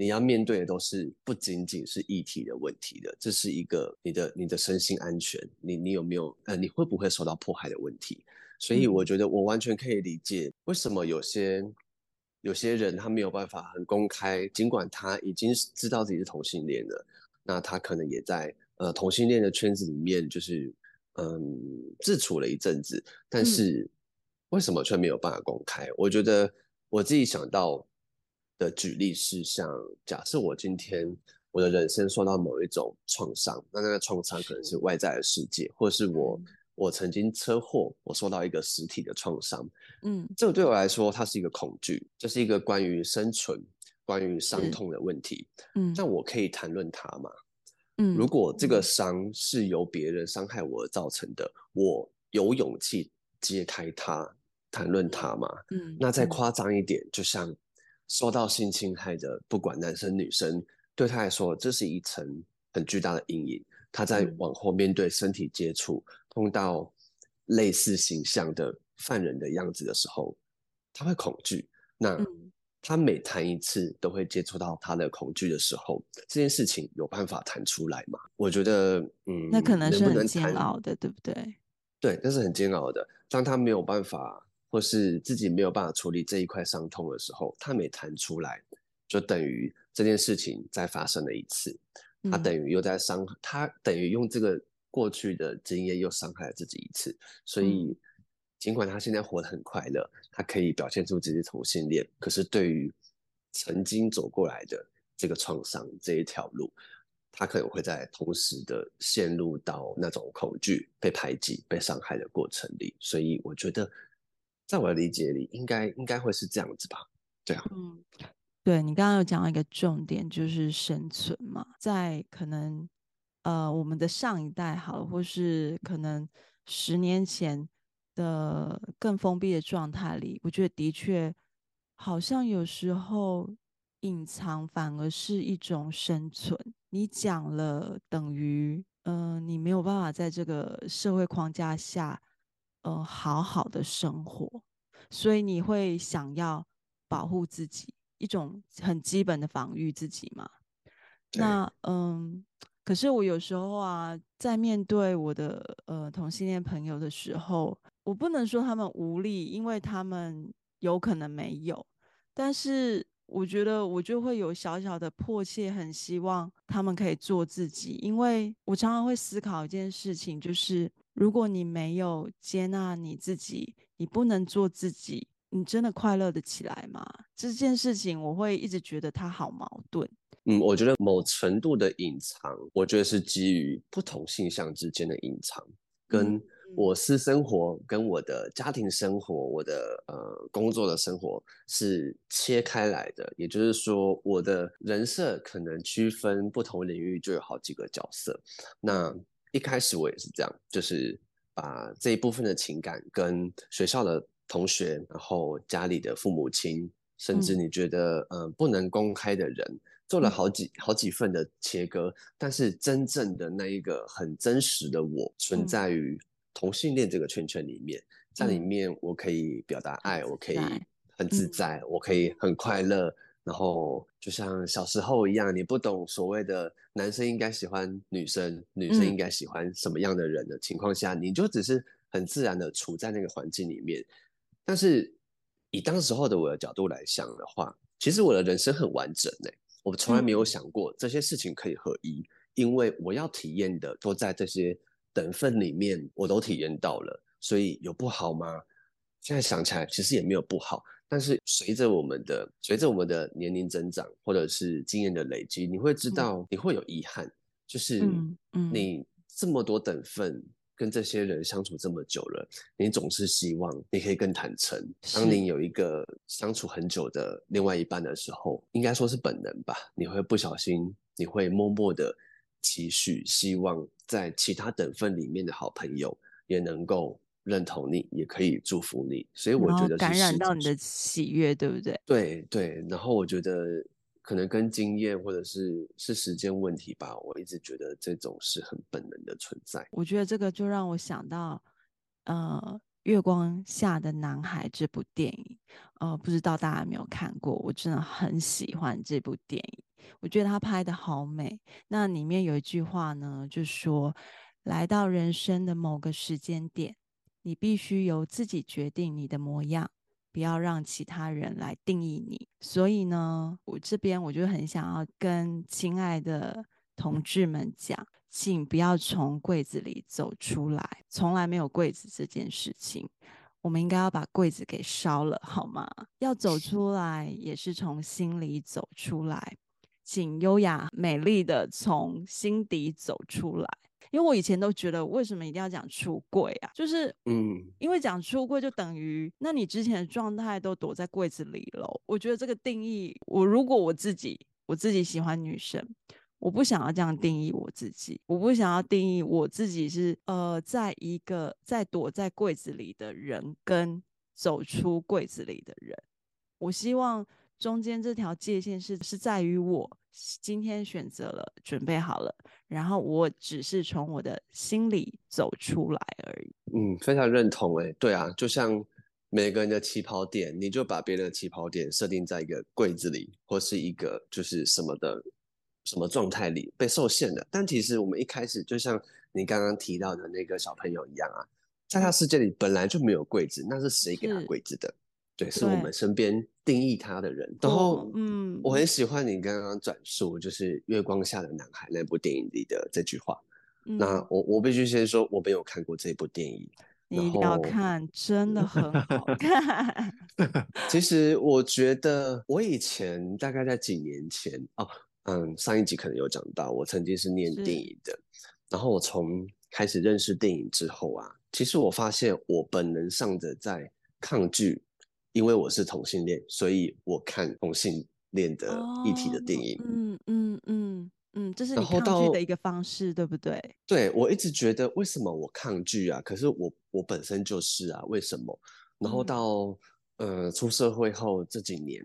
[0.00, 8.24] 你要面对的都是不仅仅是议题的问题的，这是一个你的你的身心安全，你你有没有呃，你会不会受到迫害的问题？
[8.58, 11.62] 所以我觉得我完全可以理解为什么有些
[12.40, 17.06] 有些人他没有办法很公开，尽管他已经知道自己是同性恋了，
[17.42, 20.72] 那他可能也在呃同性恋的圈子里面就是
[21.16, 21.60] 嗯
[21.98, 23.86] 自处了一阵子，但是
[24.48, 25.86] 为什么却没有办法公开？
[25.98, 26.50] 我觉得
[26.88, 27.86] 我自己想到。
[28.60, 29.66] 的举例是像，
[30.04, 31.16] 假设我今天
[31.50, 36.38] 我的人生受到某一种创伤，那那个创伤可能是外在的世界，或者是我
[36.74, 39.66] 我曾经车祸，我受到一个实体的创伤，
[40.02, 43.58] 嗯，这个对我来说，它是一个恐惧，这是一个关于生存、
[44.04, 45.46] 关于伤痛的问题，
[45.76, 47.30] 嗯，那我可以谈论它吗？
[47.96, 48.82] 嗯，如果这个。
[48.82, 54.30] 伤是由别人伤害我而造成的，我有勇气揭开它，
[54.70, 55.48] 谈论它吗？
[55.70, 57.56] 嗯，那再夸张一点，就像。
[58.10, 60.60] 受到性侵害的，不管男生女生，
[60.96, 62.42] 对他来说，这是一层
[62.72, 63.64] 很巨大的阴影。
[63.92, 66.92] 他在往后面对身体接触，碰到
[67.46, 70.36] 类似形象的犯人的样子的时候，
[70.92, 71.68] 他会恐惧。
[71.96, 72.18] 那
[72.82, 78.18] 他每谈一次，都会接触到他的恐惧的时候，这件事情有办法谈出来吗？
[78.34, 81.54] 我觉得，嗯，那可能是很煎熬的，对不对？
[82.00, 83.06] 对，那是很煎熬的。
[83.28, 84.44] 当他没有办法。
[84.70, 88.62] 或是自己没有办法处理这一块伤痛的时候，他没谈出来，
[89.08, 91.76] 就等于这件事情再发生了一次，
[92.30, 97.14] 他等于又在伤，嗯、他等于用这个过去的经验又伤害了自己一次。
[97.44, 97.98] 所以，
[98.60, 102.92] 尽管他现在活得很快乐，他可以表现出自己同性恋，可是对于
[103.50, 106.70] 曾经走过来的这个创伤这一条路，
[107.32, 112.94] 他可能会在同时的陷入到那种恐惧、被排挤、被伤害的过程里。
[113.00, 113.90] 所以，我觉得。
[114.70, 116.98] 在我的理解里，应该应该会是这样子吧？
[117.44, 118.04] 对啊，嗯，
[118.62, 122.88] 对，你刚刚有讲到一个重点，就是生存嘛，在可能
[123.42, 126.28] 呃我们的上一代好，或是可能
[126.66, 127.68] 十年前
[128.14, 131.34] 的更封闭的状态里，我觉得的确
[131.96, 133.50] 好像有时候
[134.02, 136.56] 隐藏反而是一种生存。
[136.90, 142.22] 你讲了，等于嗯、你没有办法在这个社会框架下。
[142.82, 144.62] 呃，好好的生活，
[145.10, 146.66] 所以你会想要
[147.08, 150.48] 保护自己，一种很基本的防御自己嘛。
[151.34, 152.42] 那嗯，
[152.82, 161.86] 可是我有时候啊，在面对我的呃同性恋朋友的时候，我不能说他们无力，因为他们有可能没有，
[162.32, 170.90] 但是我觉得我就会有小小的迫切，很希望他们可以做自己，因为我常常会思考一件事情，就是。
[171.20, 177.04] 如果你没有接纳你自己，你不能做自己，你真的快乐得起来吗？
[177.36, 180.10] 这件事情我会一直觉得它好矛盾。
[180.46, 185.62] 嗯，我觉得某程度的隐藏，我觉得是基于不同性向之间的隐藏，
[186.08, 186.40] 跟
[186.74, 193.30] 我私生活、跟我的家庭生活、我的呃工作的生活是切开来的。
[193.36, 198.40] 也就是说，我的人设可能区分不同领域就有好几个角色。
[198.80, 199.14] 那
[199.52, 201.18] 一开始我也是这样，就是
[201.54, 212.14] 把这一部分的情感跟学校的同学，然后家里的父母亲，甚至你觉得嗯、呃、不能公开的人，做了好几好几份的切割。
[212.38, 216.18] 但是真正的那一个很真实的我，存在于
[216.54, 220.58] 同性恋这个圈圈里面，在里面我可以表达爱，我可以
[221.18, 223.14] 很自在，我可以很快乐。
[223.42, 234.04] 然后就像小时候一样，你不懂所谓的男生应该喜欢女生，女生应该喜欢什么样的人的情况下，嗯、你就只是很自然的处在那个环境里面。
[234.64, 235.12] 但是
[235.70, 239.50] 以当时候的我的角度来想的话，其实我的人生很完整呢。
[239.82, 244.78] 我从来没有想过这些事情可以合一，嗯、因为我要体验的都在这些
[245.14, 247.22] 等份里面，我都体验到了。
[247.40, 248.60] 所以有不好吗？
[249.22, 250.82] 现在想起来，其实也没有不好。
[251.10, 257.32] 但是随着我们的随着我们的年龄增长，或者是经验的累积，你会知道你会有遗憾，嗯、
[257.66, 258.00] 就是
[258.72, 260.40] 你这么多等份
[260.76, 264.80] 跟这些人相处这么久了，你总是希望你可以更坦诚。
[265.12, 272.16] 当你有一个相处很久的另外一半的时候，应该说是本能吧，你会不小心，你会默默的
[272.62, 279.26] 期许，希望在其他等份里面的好朋友也能够认同你，也可以祝福你。
[279.34, 282.00] 所以我觉得感染到你的喜悦，对不对？
[282.04, 282.84] 对对。
[282.88, 283.84] 然后我觉得
[284.22, 289.86] 可能跟经验或者是是时间问题吧，我一直觉得这种是很本能的存在。
[289.90, 291.62] 我觉得这个就让我想到，
[292.24, 292.80] 呃。
[293.04, 295.58] 月光下的男孩这部电影，
[296.00, 297.54] 呃，不知道大家有没有看过？
[297.54, 299.82] 我真的很喜欢这部电影，
[300.20, 301.58] 我觉得他拍的好美。
[301.88, 304.14] 那里面有一句话呢，就说：
[304.64, 306.94] 来到人生的某个时间点，
[307.42, 309.90] 你必须由自己决定你的模样，
[310.32, 312.48] 不要让其他人来定义你。
[312.60, 316.64] 所以呢，我这边我就很想要跟亲爱的
[316.96, 318.06] 同志们讲。
[318.32, 323.08] 请不要从柜子里走出来，从来没有柜子这件事情。
[323.60, 325.90] 我们应该要把柜子给烧了，好吗？
[326.20, 329.56] 要走出来，也是从心里走出来。
[330.04, 333.68] 请优雅美丽的从心底走出来。
[334.10, 336.70] 因为我以前都觉得，为什么一定要讲出柜啊？
[336.74, 342.00] 就是，嗯，因为讲出柜就等于，那你之前的状态都躲在柜子里了。
[342.06, 345.86] 我觉得这个定义，我如果我自己，我自己喜欢女生。
[346.40, 354.02] 我不想要这样定义我自己，我不想要定义我自己是呃，在一个在躲在柜子里的人跟
[354.34, 355.94] 走出柜子里的人。
[356.56, 357.26] 我希望
[357.60, 359.88] 中间这条界限是是在于我
[360.40, 362.34] 今天选择了，准备好了，
[362.66, 366.52] 然后我只是从我的心里走出来而已。
[366.74, 368.84] 嗯，非常认同诶，对啊，就像
[369.28, 375.22] 每个人的起跑点，你就把别人的起跑点设定在一个柜子里，或是一个就是什么的。
[375.84, 377.44] 什么状态里被受限的？
[377.50, 381.40] 但其实我们一开始就像你刚刚提到的那个小朋友一样啊，
[381.88, 384.94] 在他世界里本来就没有柜子，那是谁给他柜子的？
[385.44, 387.56] 对，是我们身边定义他的人。
[387.60, 393.36] 然后，嗯，我很喜欢你刚刚转述就是《月光下的男孩》那部电影里的这句话。
[393.86, 396.68] 嗯、那我我必须先说，我没有看过这部电影。
[397.08, 400.14] 你一定要看，真的很好 看。
[400.88, 404.86] 其实我觉得，我以前大概在几年前哦。
[405.24, 408.18] 嗯，上一集可能有讲到，我曾经是念电影的，
[408.70, 414.82] 然后我从开始认识电影之后啊，其实我发现我本能上的在抗拒，
[415.32, 419.76] 因为我是同性恋，所以我看同性恋的议题的电影。
[419.78, 423.60] 哦、嗯嗯嗯嗯，这是你抗拒的一个方式，对不对？
[423.86, 426.20] 对，我一直觉得为什么我抗拒啊？
[426.22, 428.58] 可是我我本身就是啊，为什么？
[428.98, 429.78] 然后到、
[430.16, 432.02] 嗯、呃出社会后这几年。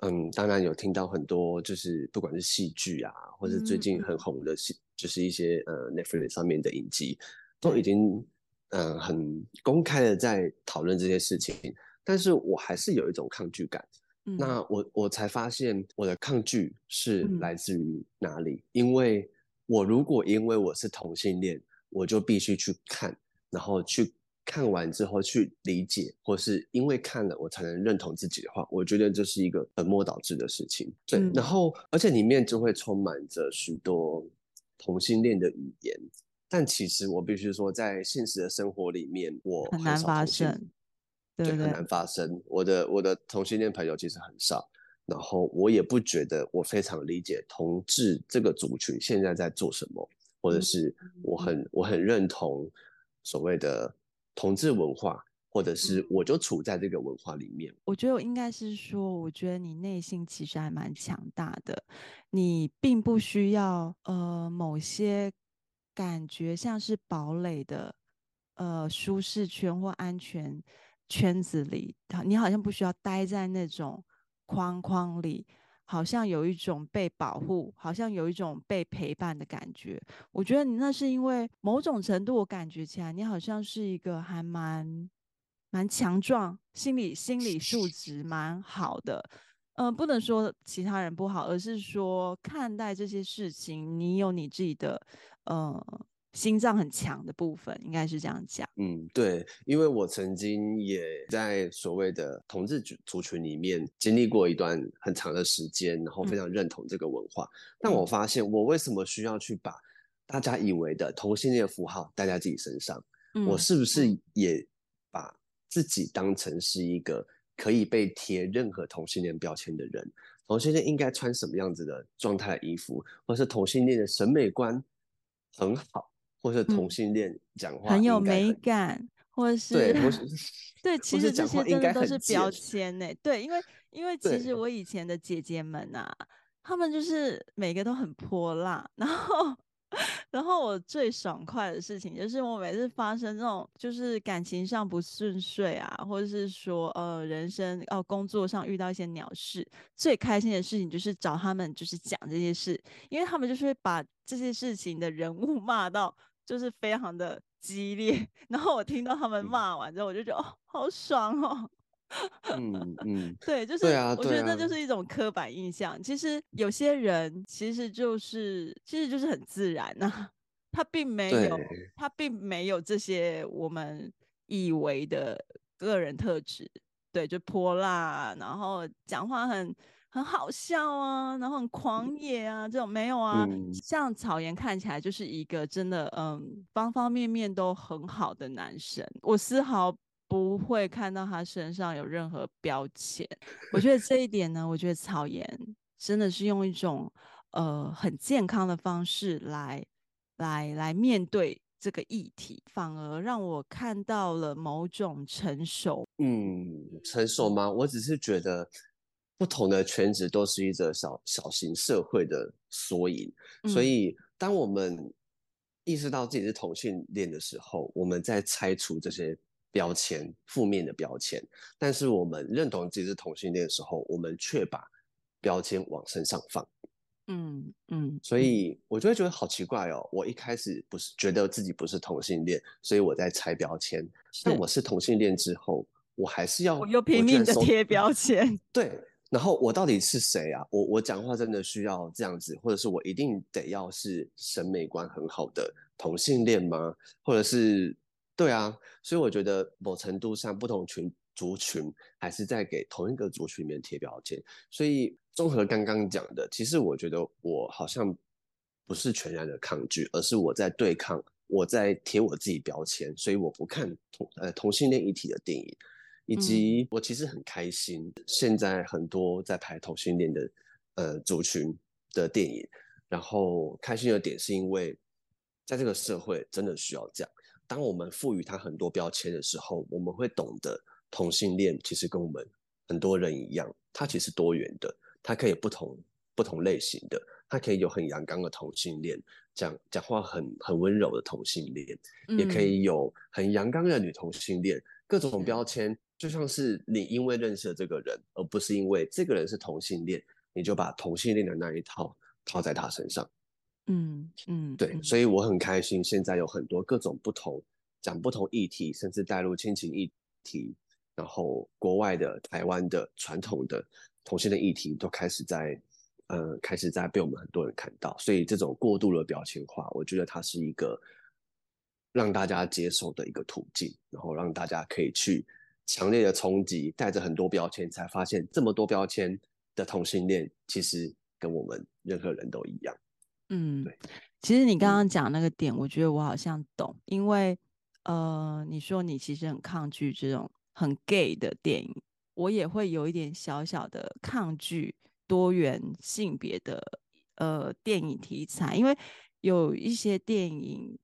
[0.00, 7.18] 嗯，当然有听到很多，就是不管是戏剧啊，或者最近很红的戏，就是一些呃 Netflix 上面的影集，
[7.60, 8.24] 都已经
[8.68, 11.56] 嗯很公开的在讨论这些事情，
[12.08, 13.86] 但是我还是有一种抗拒感。
[14.24, 18.52] 嗯、那我我才发现我的抗拒是来自于哪里？
[18.52, 19.30] 嗯、因为
[19.66, 23.14] 我如果因为我是同性恋，我就必须去看，
[23.50, 24.14] 然后去。
[24.50, 30.90] 看完之后去理解，或是因为看了我才能认同自己的话，我觉得这是一个本末倒置的事情。
[31.06, 34.26] 对，嗯、然后而且里面就会充满着许多
[34.78, 35.94] 同性恋的语言，
[36.48, 40.58] 但其实我必须说，在现实的生活里面，我很，很难发生，
[41.38, 42.42] 对，对，对，很难发生。
[42.44, 44.68] 我的我的同性恋朋友其实很少，
[45.06, 50.06] 然后我也不觉得我非常理解同志这个族群现在在做什么，
[50.42, 52.70] 或者是我很、嗯、我很认同
[53.22, 53.94] 所谓的。
[54.40, 55.20] 同志文化，
[55.50, 57.74] 或者是我就处在这个文化里面。
[57.84, 61.82] 我觉得我应该是说，我觉得你内心其实还蛮强大的，
[62.30, 65.32] 你并不需要呃某些
[65.92, 67.92] 感觉像是堡垒的
[68.54, 70.62] 呃舒适圈或安全
[71.08, 71.94] 圈子里，
[72.24, 74.04] 你好像不需要待在那种
[74.46, 75.46] 框框里。
[75.90, 79.98] 好像有一种被保护，好像有一种被陪伴的感觉。
[80.32, 85.08] 我觉得你那是因为某种程度，我感觉起来你好像是一个还蛮
[85.70, 89.24] 蛮强壮，心理心理素质蛮好的。
[89.76, 95.00] 嗯、不能说其他人不好，而是说看待这些事情，你有你自己的
[95.44, 96.06] 呃。
[96.34, 98.68] 心脏很强的部分，应该是这样讲。
[98.76, 107.44] 嗯，对，因为我曾经也在所谓的同志族群里面经历过一段很长的时间，然后非常认同这个文化。
[107.44, 107.50] 嗯、
[107.80, 109.74] 但我发现，我为什么需要去把
[110.26, 113.02] 大家以为的同性恋符号带在自己身上？
[113.34, 114.64] 嗯、我是不是也
[115.10, 115.34] 把
[115.68, 117.26] 自己当成是一个
[117.56, 120.12] 可以被贴任何同性恋标签的人？
[120.46, 124.82] 同性恋应该穿什么样子的状态的衣服，或是同性恋的审美观
[125.56, 126.10] 很好？
[126.42, 129.74] 或是同性恋讲话、嗯、很有美感，或是
[130.82, 133.06] 对，对，其实这些真的都是标签呢。
[133.22, 133.60] 对，因为
[133.90, 136.10] 因为其实我以前的姐姐们啊，
[136.62, 139.56] 她们就是每个都很泼辣，然后
[140.30, 149.66] 然后我最爽快的事情就是，我每次发生这种就是感情上不顺遂啊，或者是说呃人生哦工作上遇到一些鸟事，
[149.96, 152.78] 最开心的事情就是找他们就是讲这些事，
[153.08, 156.14] 因为他们就是会把这些事情的人物骂到
[156.48, 161.70] 就是非常的激烈， 然后我听到他们骂完之后，我就觉得哦好爽哦。
[162.56, 163.84] 嗯嗯， 对，就是
[164.16, 165.92] 我觉得那就是一种刻板印象。
[165.92, 170.32] 啊、其实有些人其实就是其实就是很自然呐、啊，
[170.72, 171.60] 他并没有
[171.94, 174.10] 他并没有这些我们
[174.46, 175.38] 以为的
[175.76, 176.66] 个人特质。
[177.12, 179.74] 对，就泼辣，然后讲话很
[180.18, 183.46] 很好笑啊，然后很狂野啊，这种没有啊。
[183.48, 189.96] 嗯、像草原看起来就是一个真的嗯方方面面都很好的男生，我丝毫。
[190.30, 193.26] 不会看到他身上有任何标签，
[193.72, 195.42] 我觉得这一点呢，我觉得草原
[195.96, 197.10] 真的是用一种
[197.52, 199.82] 呃很健康的方式来
[200.36, 206.06] 来来面对这个议题，反而让我看到了某种成熟。
[206.18, 207.70] 嗯，成熟吗？
[207.70, 208.68] 我只是觉得
[209.38, 213.32] 不同的圈子都是一个小小型社会的缩影，
[213.62, 215.10] 嗯、所以当我们
[215.84, 219.38] 意识到自己是同性恋的时候，我们在拆除这些。
[219.70, 221.40] 标签，负面的标签，
[221.78, 224.82] 但是我们认同自己是同性恋的时候，我们却把
[225.42, 226.66] 标签往身上放。
[227.26, 230.08] 嗯嗯，所以我就会觉得好奇怪哦。
[230.10, 234.08] 我一开始不是觉得自己不是同性恋，所以我在拆标签。
[234.42, 238.58] 但我是同性恋之后，我还是要我又拼命的贴标签。
[238.72, 238.98] 对，
[239.30, 240.66] 然后我到底是谁啊？
[240.70, 246.94] 我我讲话真的需要这样子，或者是我一定得要是审美观很好的同性恋吗？
[247.22, 247.96] 或者是？
[248.38, 254.40] 对啊，所以我觉得某程度上，不同群族群还是在给同一个族群里面贴标签。
[254.70, 258.16] 所以综合刚刚讲的，其实我觉得我好像
[258.86, 263.12] 不是全然的抗拒，而是我在对抗，我在贴我自己标签。
[263.16, 265.76] 所以我不看同呃同性恋一体的电影，
[266.28, 270.50] 以及我其实很开心，嗯、现在很多在拍同性恋的
[270.96, 271.74] 呃族群
[272.12, 272.62] 的电影，
[273.08, 274.94] 然后开心的点是因为
[275.64, 277.30] 在这个社会真的需要这样。
[277.66, 280.78] 当我们赋予他很多标签的时候，我们会懂得
[281.10, 282.46] 同性恋其实跟我们
[282.86, 285.98] 很多人一样，它其实多元的，它可以不同
[286.34, 287.18] 不同类型的，
[287.48, 289.18] 它可以有很阳刚的同性恋，
[289.54, 291.98] 讲讲话很很温柔的同性恋，
[292.28, 294.78] 嗯、也可以有很阳刚的女同性恋，
[295.08, 303.28] 各种标签就像是你因为认识了这个人，而不是因为这个人是同性恋，你就把同性恋的那一套套在他身上。
[303.86, 307.62] 嗯嗯，对，嗯、所以我很开心，现在有很多各种不同
[308.02, 310.12] 讲不同议题，甚至带入亲情议
[310.44, 310.74] 题，
[311.14, 313.82] 然后国外的、台湾的传统的
[314.24, 315.80] 同性的议题都开始在，
[316.26, 318.14] 呃，开始在被我们很多人看到。
[318.18, 321.00] 所以这种过度的表情化，我觉得它是一个
[322.12, 325.46] 让大家接受的一个途径，然后让大家可以去
[325.86, 329.38] 强烈的冲击，带着很多标签，才发现这么多标签
[329.74, 332.96] 的同性恋，其实跟我们任何人都一样。
[333.50, 333.98] 嗯，对，
[334.42, 337.58] 其实你刚刚讲那个点，我觉得我好像懂，因为
[338.04, 341.94] 呃，你说你其实很抗拒这种很 gay 的电影，
[342.34, 344.94] 我也会有一点小小的抗拒
[345.26, 347.00] 多元性别的
[347.36, 348.96] 呃电影题材，因为
[349.40, 350.98] 有一些电影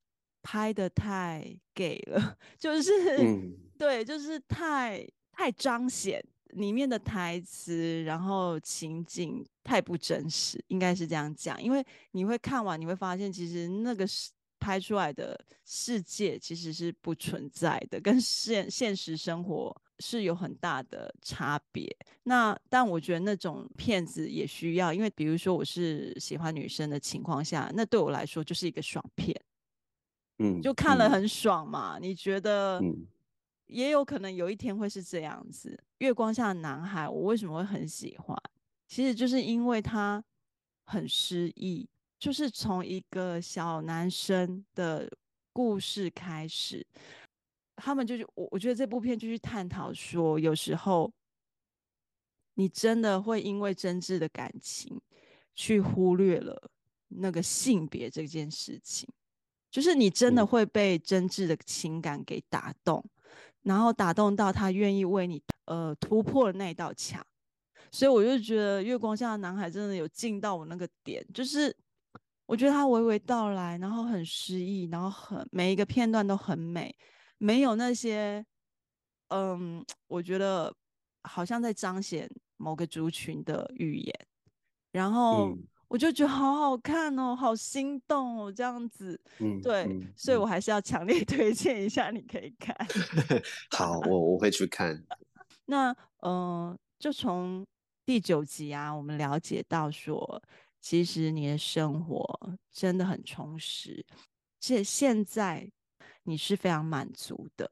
[0.44, 6.24] 拍的太 gay 了， 就是、嗯、对，就是太太彰显。
[6.50, 11.60] 里面的台词，然后情景太不真实，应该是这样讲。
[11.60, 14.30] 因为你会看完，你会发现，其实那个是
[14.60, 21.92] 拍出来的世界其实是不存在的，跟现现实生活是有很大的差别。
[22.22, 29.34] 那但我觉得那种片子也需要，因为比如说我是喜欢女生的情况下，那对我来说就是一个爽片，
[30.38, 31.98] 嗯，就看了很爽嘛。
[31.98, 32.78] 嗯、你觉得？
[32.80, 33.06] 嗯
[33.66, 35.82] 也有可能有一天会是这样子。
[35.98, 38.38] 月光下的男孩，我为什么会很喜欢？
[38.86, 40.22] 其实就是因为他
[40.84, 45.10] 很诗意，就是从一个小男生的
[45.50, 46.86] 故事开始，
[47.74, 51.10] 他们就是我，我觉得这部片就去探讨说，有时候
[52.52, 55.00] 你真的会因为真挚的感情，
[55.54, 56.70] 去忽略了
[57.08, 59.08] 那个性别这件事情，
[59.74, 63.04] 就是你真的会被真挚的情感给打动。
[63.62, 67.26] 然后打动到他愿意为你呃突破了那道墙，
[67.90, 71.74] 所以我就觉得月光下的男孩真的有进到我那个点，就是
[72.46, 76.94] 我觉得他娓娓道来，然后很诗意，然后很每一个片段都很美，
[77.38, 78.44] 没有那些
[79.28, 80.72] 嗯，我觉得
[81.22, 84.14] 好像在彰显某个族群的语言。
[84.92, 85.56] 然后
[85.94, 89.20] 我就觉得好好看哦，好心动哦，这样子。
[89.38, 92.76] 嗯，对，嗯、所以我还是要强烈 推荐一下，你可以看。
[93.70, 95.00] 好，我我会去看。
[95.66, 95.92] 那
[96.22, 97.64] 嗯、呃，就从
[98.04, 100.42] 第九集啊，我们了解到说，
[100.80, 104.04] 其实你的生活真的很充实，
[104.58, 105.70] 且现在
[106.24, 107.70] 你是非常满足的。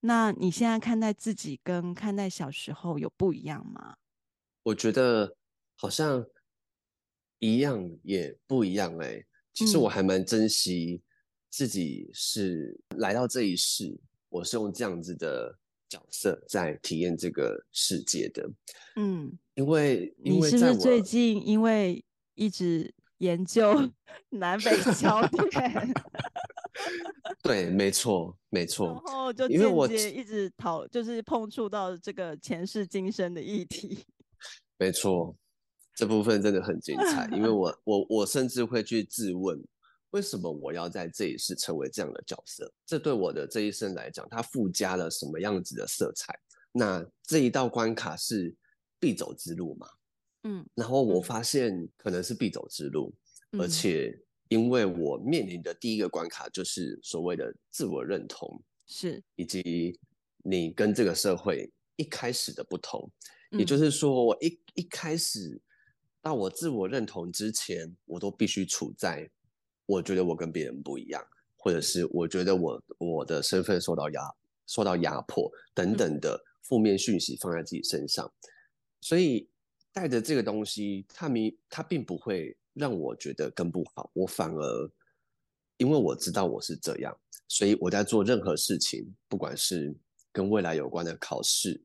[0.00, 3.96] 那你现在看待自己跟看待小时候有不一样吗？
[4.62, 5.36] 我觉得
[5.76, 6.24] 好像
[7.40, 9.26] 一样也不一样哎、欸。
[9.52, 11.02] 其实我还蛮珍惜
[11.50, 15.54] 自己是来到这一世，嗯、我是用这样子的
[15.88, 18.48] 角色在体验这个世界的。
[18.96, 22.02] 嗯，因为因为你是不是最近因为
[22.34, 23.74] 一直研究
[24.30, 25.20] 南北焦
[25.50, 25.92] 点？
[27.42, 29.02] 对，没错，没错。
[29.06, 34.04] 然后就间接一直讨，就是碰触到这个前世今生的议题。
[34.78, 35.36] 没错，
[36.00, 39.62] 这部分真的很精彩，因为 我我我甚至会去质问，
[40.10, 42.72] 为什么我要在这一世成为这样的角色？
[42.86, 46.38] 这对我的这一生来讲，它附加了什么样子的色彩？
[46.72, 48.54] 那这一道关卡是
[48.98, 49.86] 必走之路吗？
[50.44, 53.14] 嗯，然后我发现可能是必走之路，
[53.52, 54.18] 嗯、而且。
[54.50, 59.96] 因为我面临的第一个关卡就是所谓的自我认同，是以及
[60.42, 63.08] 你跟这个社会一开始的不同，
[63.50, 65.56] 也就是说，我一一开始
[66.22, 69.28] 到我自我认同之前，我都必须处在
[69.86, 71.24] 我觉得我跟别人不一样，
[71.56, 74.20] 或者是我觉得我我的身份受到压
[74.66, 78.32] 受到压迫等等的负面讯息放在自己身上，
[79.00, 79.48] 所以
[79.92, 82.56] 带着这个东西，它明它并不会。
[82.72, 84.90] 让我觉得更不好，我反而
[85.76, 87.14] 因为我知道我是这样，
[87.48, 89.92] 所以我在做任何事情，不管是
[90.30, 91.82] 跟未来有关的考试，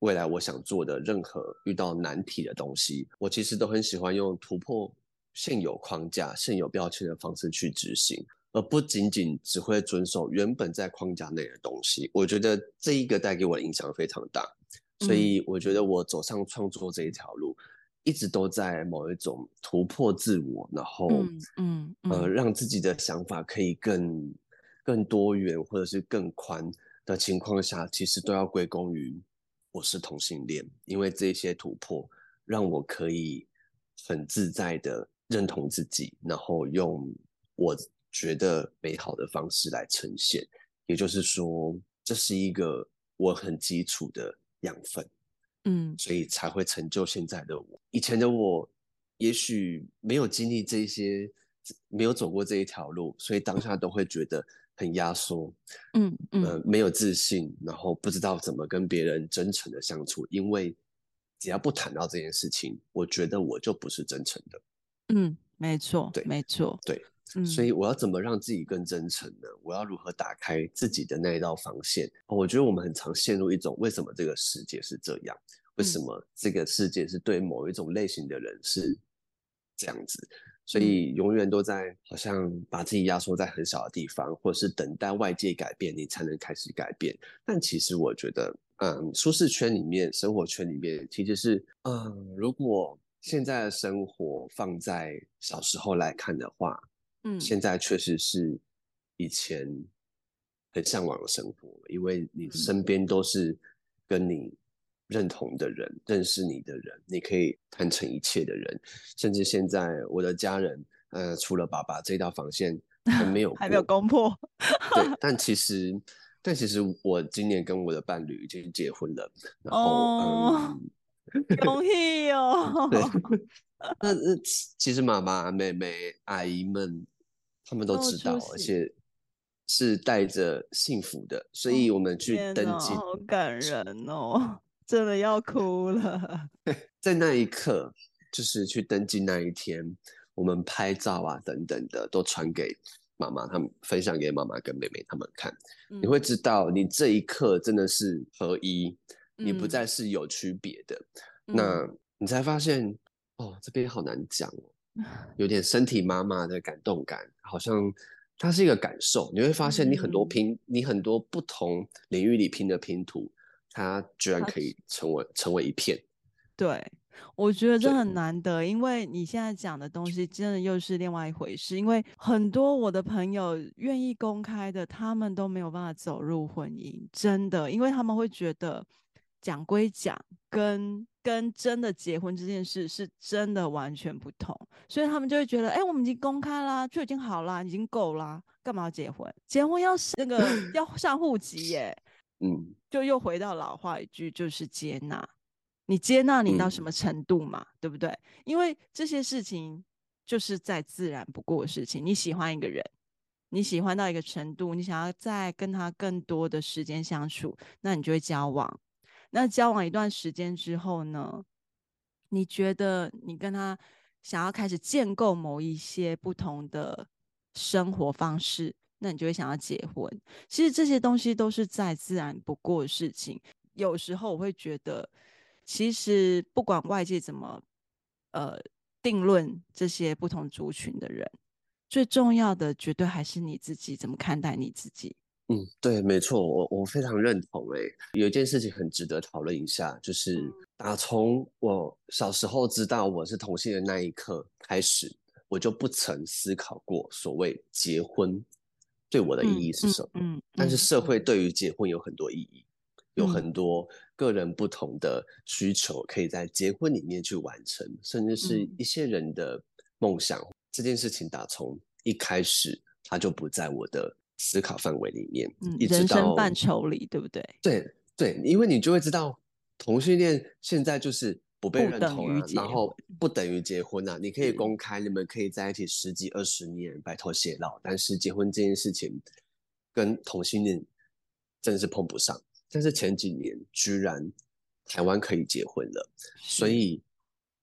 [0.00, 4.92] 未来我想做的任何遇到难题的东西，我其实都很喜欢用突破
[5.34, 12.10] 现有框架、现有标签的方式去执行，而不仅仅只会遵守原本在框架内的东西。
[12.12, 14.44] 我觉得这一个带给我的影响非常大，
[15.00, 17.56] 所以我觉得我走上创作这一条路。
[18.04, 24.34] 一直都在某一种突破自我，然后嗯，嗯，嗯呃，让自己的想法可以更
[24.82, 26.70] 更多元，或者是更宽
[27.04, 29.20] 的情况下，其实都要归功于
[29.78, 32.08] 我是同性恋，因为这些突破
[32.44, 33.46] 让我可以
[34.08, 37.08] 很自在的认同自己，然后用
[37.54, 37.76] 我
[38.10, 40.44] 觉得美好的方式来呈现。
[40.86, 42.84] 也就是说，这是一个
[43.16, 45.08] 我很基础的养分。
[45.66, 47.80] 嗯，所以才会成就现在的我。
[47.92, 48.68] 以前的我，
[49.18, 51.30] 也许没有经历这些，
[51.86, 54.44] 没有走过这一条路，所以当下都会觉得
[54.78, 55.52] 很压缩，
[55.92, 60.26] 嗯嗯、呃，没有自信，然后不知道怎么跟别人真诚的相处。
[60.30, 60.74] 因为
[61.38, 64.60] 只要不谈到这件事情，我觉得我就不是真诚的。
[65.08, 67.04] 嗯，没错，对，没错，对。
[67.44, 69.46] 所以我要怎么让自己更真诚呢？
[69.62, 72.10] 我要如何打开自己的那一道防线？
[72.26, 75.36] 我觉得我们很常陷入一种为什么这个世界是这样？
[75.74, 78.98] 为什么这个世界是对某一种类型的人是
[79.76, 80.26] 这样子？
[80.68, 87.16] 所以永远都在好像把自己压缩在很小的地方，或者是等待外界改变你才能开始改变。
[87.42, 96.78] 但其实我觉得，嗯，舒适圈里面、生活圈里面，其实是，嗯，如果现在的生活放在小时候来看的话。
[97.24, 98.56] 嗯，现在确实是
[99.16, 99.66] 以前
[100.72, 103.58] 很向往的生活，因为你身边都是
[104.06, 104.52] 跟你
[105.08, 108.80] 认同的人，认识你的人，你可以坦诚一切的人，
[109.16, 114.30] 甚至现在我的家人，呃，除了爸爸这道防线还没有 还没有攻破，
[114.94, 116.00] 对， 但其实
[116.40, 119.32] 但其实我今年跟我的伴侣已经结婚了，
[119.62, 120.78] 然后、
[121.64, 123.00] 恭喜哦，对。
[124.00, 124.36] 那那
[124.76, 127.06] 其实妈妈、妹妹、阿姨们，
[127.64, 128.92] 他们都知道，而且
[129.68, 136.48] 是带着幸福的，所以我们去登记，好感人哦，真的要哭了。
[136.98, 137.94] 在那一刻，
[138.32, 139.96] 就是去登记那一天，
[140.34, 142.74] 我们拍照啊等等的，都传给
[143.18, 145.56] 妈妈他们，分享给妈妈跟妹妹他们看。
[145.90, 148.96] 嗯、你会知道，你这一刻真的是合一，
[149.36, 151.00] 你不再是有区别的，
[151.46, 152.98] 嗯、那你才发现。
[153.36, 154.64] 哦，这边好难讲哦，
[155.38, 157.94] 有点身体妈妈的感动感，好像
[158.36, 159.30] 它是一个感受。
[159.32, 163.30] 你会发现，你很多拼，嗯、你很多不同领域里拼的拼图，
[163.72, 165.98] 它居然可以成为成为一片。
[166.56, 166.84] 对，
[167.34, 171.76] 我觉得这很难得，因为你现在讲的东西真的又是另外一回事。
[171.76, 178.84] 因为很多我的朋友愿意公开的，他们都没有办法走入婚姻，真的，因为他们会觉得。
[179.40, 180.18] 讲归讲，
[180.50, 184.52] 跟跟真的结婚这件事是真的完全不同，
[184.88, 189.32] 所以他们就会觉得，哎、欸，我们已经公开啦，就已经好啦，已经够啦，干嘛要结婚？
[189.46, 190.44] 结婚要那个
[190.74, 191.96] 要上户籍耶，
[192.40, 195.28] 嗯，就又回到老话一句，就是接纳，
[195.86, 198.16] 你接纳你到什么程度嘛，嗯、对不对？
[198.44, 199.84] 因为这些事情
[200.26, 202.84] 就是再自然不过的事情，你喜欢一个人。
[203.50, 208.80] 你喜欢到一个程度，你想要再跟他更多的时间相处，那你就会交往。
[209.30, 211.42] 那交往一段时间之后呢？
[212.28, 213.78] 你觉得你跟他
[214.22, 217.08] 想要开始建构某一些不同的
[217.54, 220.20] 生活方式，那你就会想要结婚。
[220.48, 223.40] 其实这些东西都是再自然不过的事情。
[223.74, 225.08] 有时候我会觉得，
[225.64, 227.62] 其实不管外界怎么
[228.32, 228.58] 呃
[229.00, 231.30] 定论这些不同族群的人。
[231.88, 235.16] 最重要的，绝对还是你自己怎么看待你自己。
[235.50, 237.66] 嗯，对，没错，我我非常认同。
[237.74, 237.80] 哎，
[238.12, 245.10] 有一件事情很值得讨论一下，就是打从我小时候知道我是同性的那一刻开始，
[245.48, 248.44] 我就不曾思考过所谓结婚
[249.10, 250.10] 对我的意义是什么。
[250.14, 252.64] 嗯，嗯，嗯，但是社会对于结婚有很多意义，
[253.14, 259.62] 有很多个人不同的需求可以在结婚里面去完成，甚至是一些人的
[259.98, 260.40] 梦想。
[260.70, 267.42] 这件事情打从一开始，它就不在我的思考范围里面，嗯，一直到，人生范畴里，对不对？
[267.60, 269.36] 对对，因为你就会知道，
[269.76, 274.18] 同性恋现在就是不被认同啊，然后不等于结婚啊。
[274.18, 279.20] 你可以公开，你们可以在一起十几二十年，白头偕老，但是结婚这件事情
[279.92, 280.84] 跟同性恋
[281.60, 282.40] 真的是碰不上。
[282.70, 284.30] 但是前几年居然
[284.84, 287.00] 台湾可以结婚了，所以。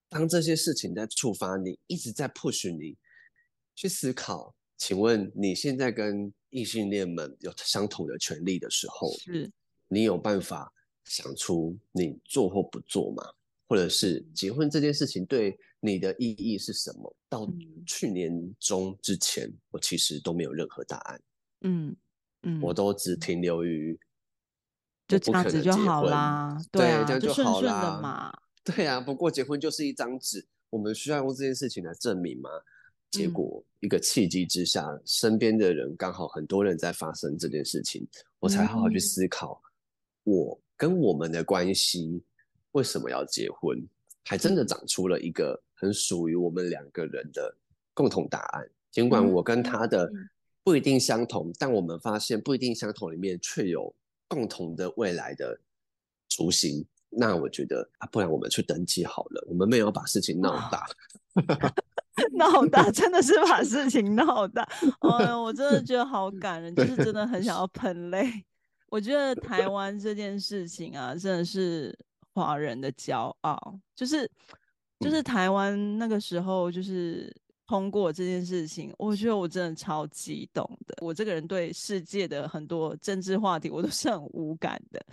[0.07, 2.95] 当这些事情在触发你，一直在 push 你
[3.75, 9.51] 去思考，请问你现在跟异性恋们有相同的权利的时候，是
[9.89, 10.71] 你有办法
[11.03, 13.33] 想出你做或不做吗？
[13.67, 17.15] 或者是结婚这件事情对你的意义是什么？
[17.29, 17.47] 到
[17.85, 21.21] 去年中之前，我其实都没有任何答案。
[21.61, 21.95] 嗯
[22.43, 23.99] 嗯，我都只停留于
[25.07, 28.33] 就这样子就好啦，对啊，对，这样就好啦，嘛。
[28.63, 32.49] 对啊，不过结婚就是一张纸，我们需要用这件事情来证明吗？
[33.11, 38.05] 结果一个契机之下，嗯、身边的人刚好很多人在发生这件事情，
[38.39, 39.61] 我才好好去思考，
[40.23, 42.21] 我跟我们的关系
[42.75, 43.81] 为什么要结婚，
[44.25, 47.55] 还真的长出了一个很属于我们两个人的
[47.93, 48.69] 共同答案。
[48.91, 50.11] 尽管我跟他的
[50.61, 53.93] 不一定相同，但我们发现不一定相同里面却有
[54.27, 55.57] 共同的未来的
[56.27, 56.85] 雏形。
[57.09, 59.45] 那我觉得啊，不然我们去登记好了。
[59.47, 60.85] 我们没有把事情闹大，
[62.35, 64.63] 闹大真的是把事情闹大。
[64.99, 68.29] 哎呀，我真的觉得好感人，就是真的很想要喷泪。
[68.91, 71.97] 我觉得台湾这件事情啊，真的是
[72.35, 73.79] 华人的骄傲。
[73.95, 74.29] 就是
[74.99, 80.95] 就是台湾那个时候就是通过这件事情，我觉得我真的超激动的。
[81.01, 85.03] 我这个人对世界的很多政治话题，我都是很无感的。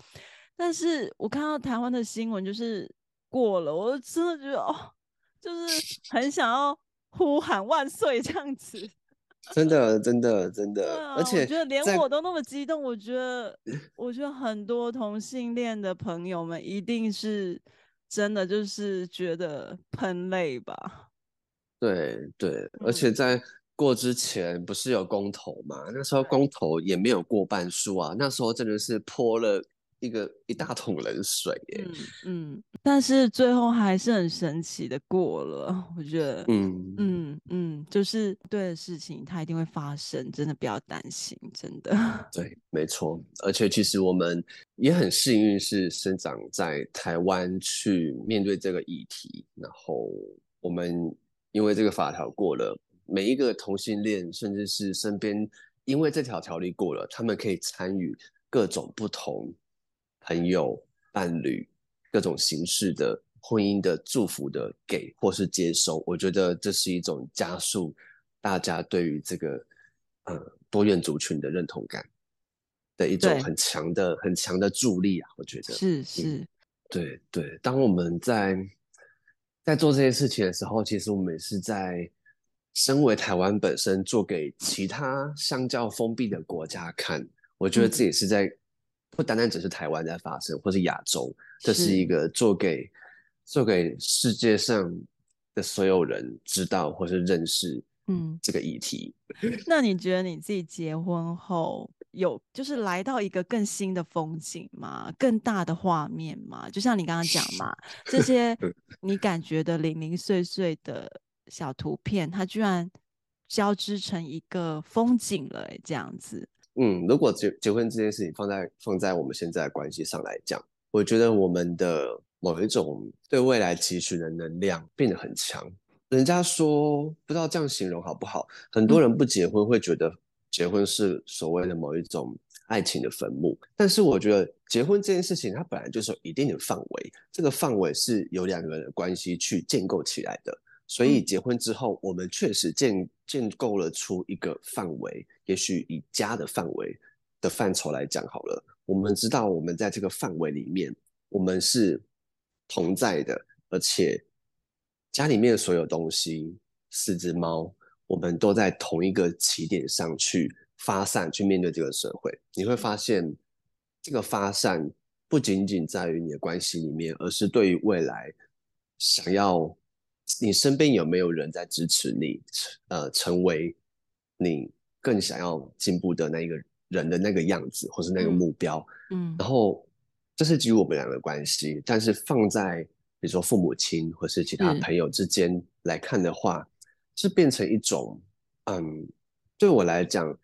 [0.54, 2.92] 但是我看到台湾的新闻就是
[3.28, 4.92] 过了，我真的觉得哦，
[5.40, 8.90] 就是很想要呼喊万岁这样子。
[9.51, 13.59] 真的，真的，真的，啊、而且我觉得连我都那么激动，我觉得，
[13.97, 17.61] 我觉得很多同性恋的朋友们一定是
[18.09, 21.09] 真的就是觉得喷泪吧。
[21.80, 23.43] 对对，而且在
[23.74, 25.76] 过之前不是有公投嘛？
[25.93, 29.61] 那时候公投也没有过半数啊，那时候真的是泼了。
[30.03, 31.94] 一个一大桶冷水耶，嗯
[32.26, 41.96] 嗯，但是最后还是很神奇的过了，我觉得，嗯嗯嗯，就是对的事情它一定会发生，真的不要担心，真的。
[42.32, 44.44] 对，没错，而且其实我们
[44.74, 50.11] 也很幸运，是生长在台湾去面对这个议题，然后
[50.61, 51.14] 我们
[51.53, 52.76] 因为这个法条过了，
[53.07, 55.48] 每一个同性恋，甚至是身边
[55.84, 58.12] 因为这条条例过了，他们可以参与
[58.50, 59.48] 各种不同。
[60.24, 60.80] 朋友、
[61.12, 61.68] 伴侣，
[62.10, 67.94] 各种形式的婚姻的祝福的给或是接收，我觉得这是一种加速
[68.40, 69.66] 大家对于这个
[70.24, 72.08] 呃多元族群的认同感
[72.96, 75.28] 的一种很强的、很强的助力啊！
[75.36, 76.46] 我觉得是是、嗯，
[76.88, 77.58] 对对。
[77.60, 78.56] 当我们在
[79.64, 82.08] 在做这些事情的时候，其实我们也是在
[82.74, 87.26] 身为台湾本身做给其他相较封闭的国家看。
[87.58, 88.50] 我觉得自己是在。
[89.12, 92.90] 嗯不单单只是台湾在发生，或是亚洲，这是一个做给
[93.44, 94.90] 做给世界上
[95.54, 99.14] 的所有人知道或是认识，嗯，这个议题。
[99.68, 108.56] 那你觉得你自己结婚后有就是来到一个更新的风景吗，更大的画面吗，就像你刚刚讲嘛，这些
[109.02, 112.90] 你感觉的零零碎碎的小图片，它居然
[113.46, 116.48] 交织成一个风景了，欸，这样子。
[116.76, 125.70] 嗯，如果结结婚这件事情放在放在我们现在的关系上来讲，我觉得我们的某一种对未来期许的能量变得很强。
[126.08, 130.12] 人家说不知道这样形容好不好，很多人不结婚会觉得
[130.50, 140.56] 结婚是所谓的某一种爱情的坟墓，但是我觉得结婚这件事情它本来就是有一定的范围，这个范围是由两个人的关系去建构起来的。
[140.86, 146.94] 所以结婚之后，我们确实建建构了出一个范围，也许以家的范围
[147.40, 148.62] 的范畴来讲好了。
[148.84, 150.94] 我们知道，我们在这个范围里面，
[151.30, 151.98] 我们是
[152.68, 154.22] 同在的，而且
[155.10, 156.54] 家里面所有东西，
[156.90, 157.74] 四只猫，
[158.06, 162.38] 我们都在同一个起点上去发散，去面对这个社会。
[162.52, 163.34] 你会发现，
[164.02, 164.90] 这个发散
[165.26, 168.30] 不仅仅在于你的关系里面，而是对于未来
[168.98, 169.74] 想要。
[170.40, 172.40] 你身边有没有人在支持你？
[172.88, 173.74] 呃，成为
[174.36, 174.70] 你
[175.00, 176.54] 更想要进步的那一个
[176.88, 178.84] 人的那个样子，或是那个目标？
[179.10, 179.86] 嗯，然后
[180.36, 182.82] 这是基于我们俩的关系，但是放在
[183.20, 186.66] 比如说父母亲或是其他朋友之间来看的话，
[187.16, 188.20] 是变成一种，
[188.64, 189.06] 嗯，
[189.58, 190.36] 对我来讲，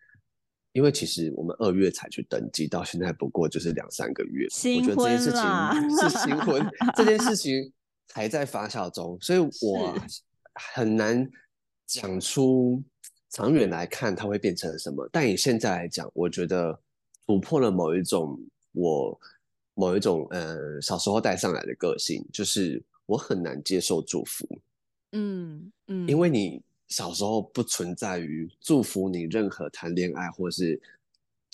[0.71, 7.73] 因为其实我们二月才去登记，到现在不过就是两三个月，新婚我觉得这件事情是新婚这件事情。
[8.11, 9.95] 还在发酵中，所以我
[10.55, 11.29] 很难
[11.85, 12.81] 讲出
[13.29, 15.07] 长远来看它会变成什么。
[15.11, 16.77] 但以现在来讲，我觉得
[17.27, 18.39] 突破了某一种
[18.71, 19.19] 我
[19.75, 24.47] 某一种呃小时候带上来的个性，就是我很难接受祝福。
[25.11, 30.81] 嗯嗯，因为你小时候不存在于祝福你任何谈恋爱或是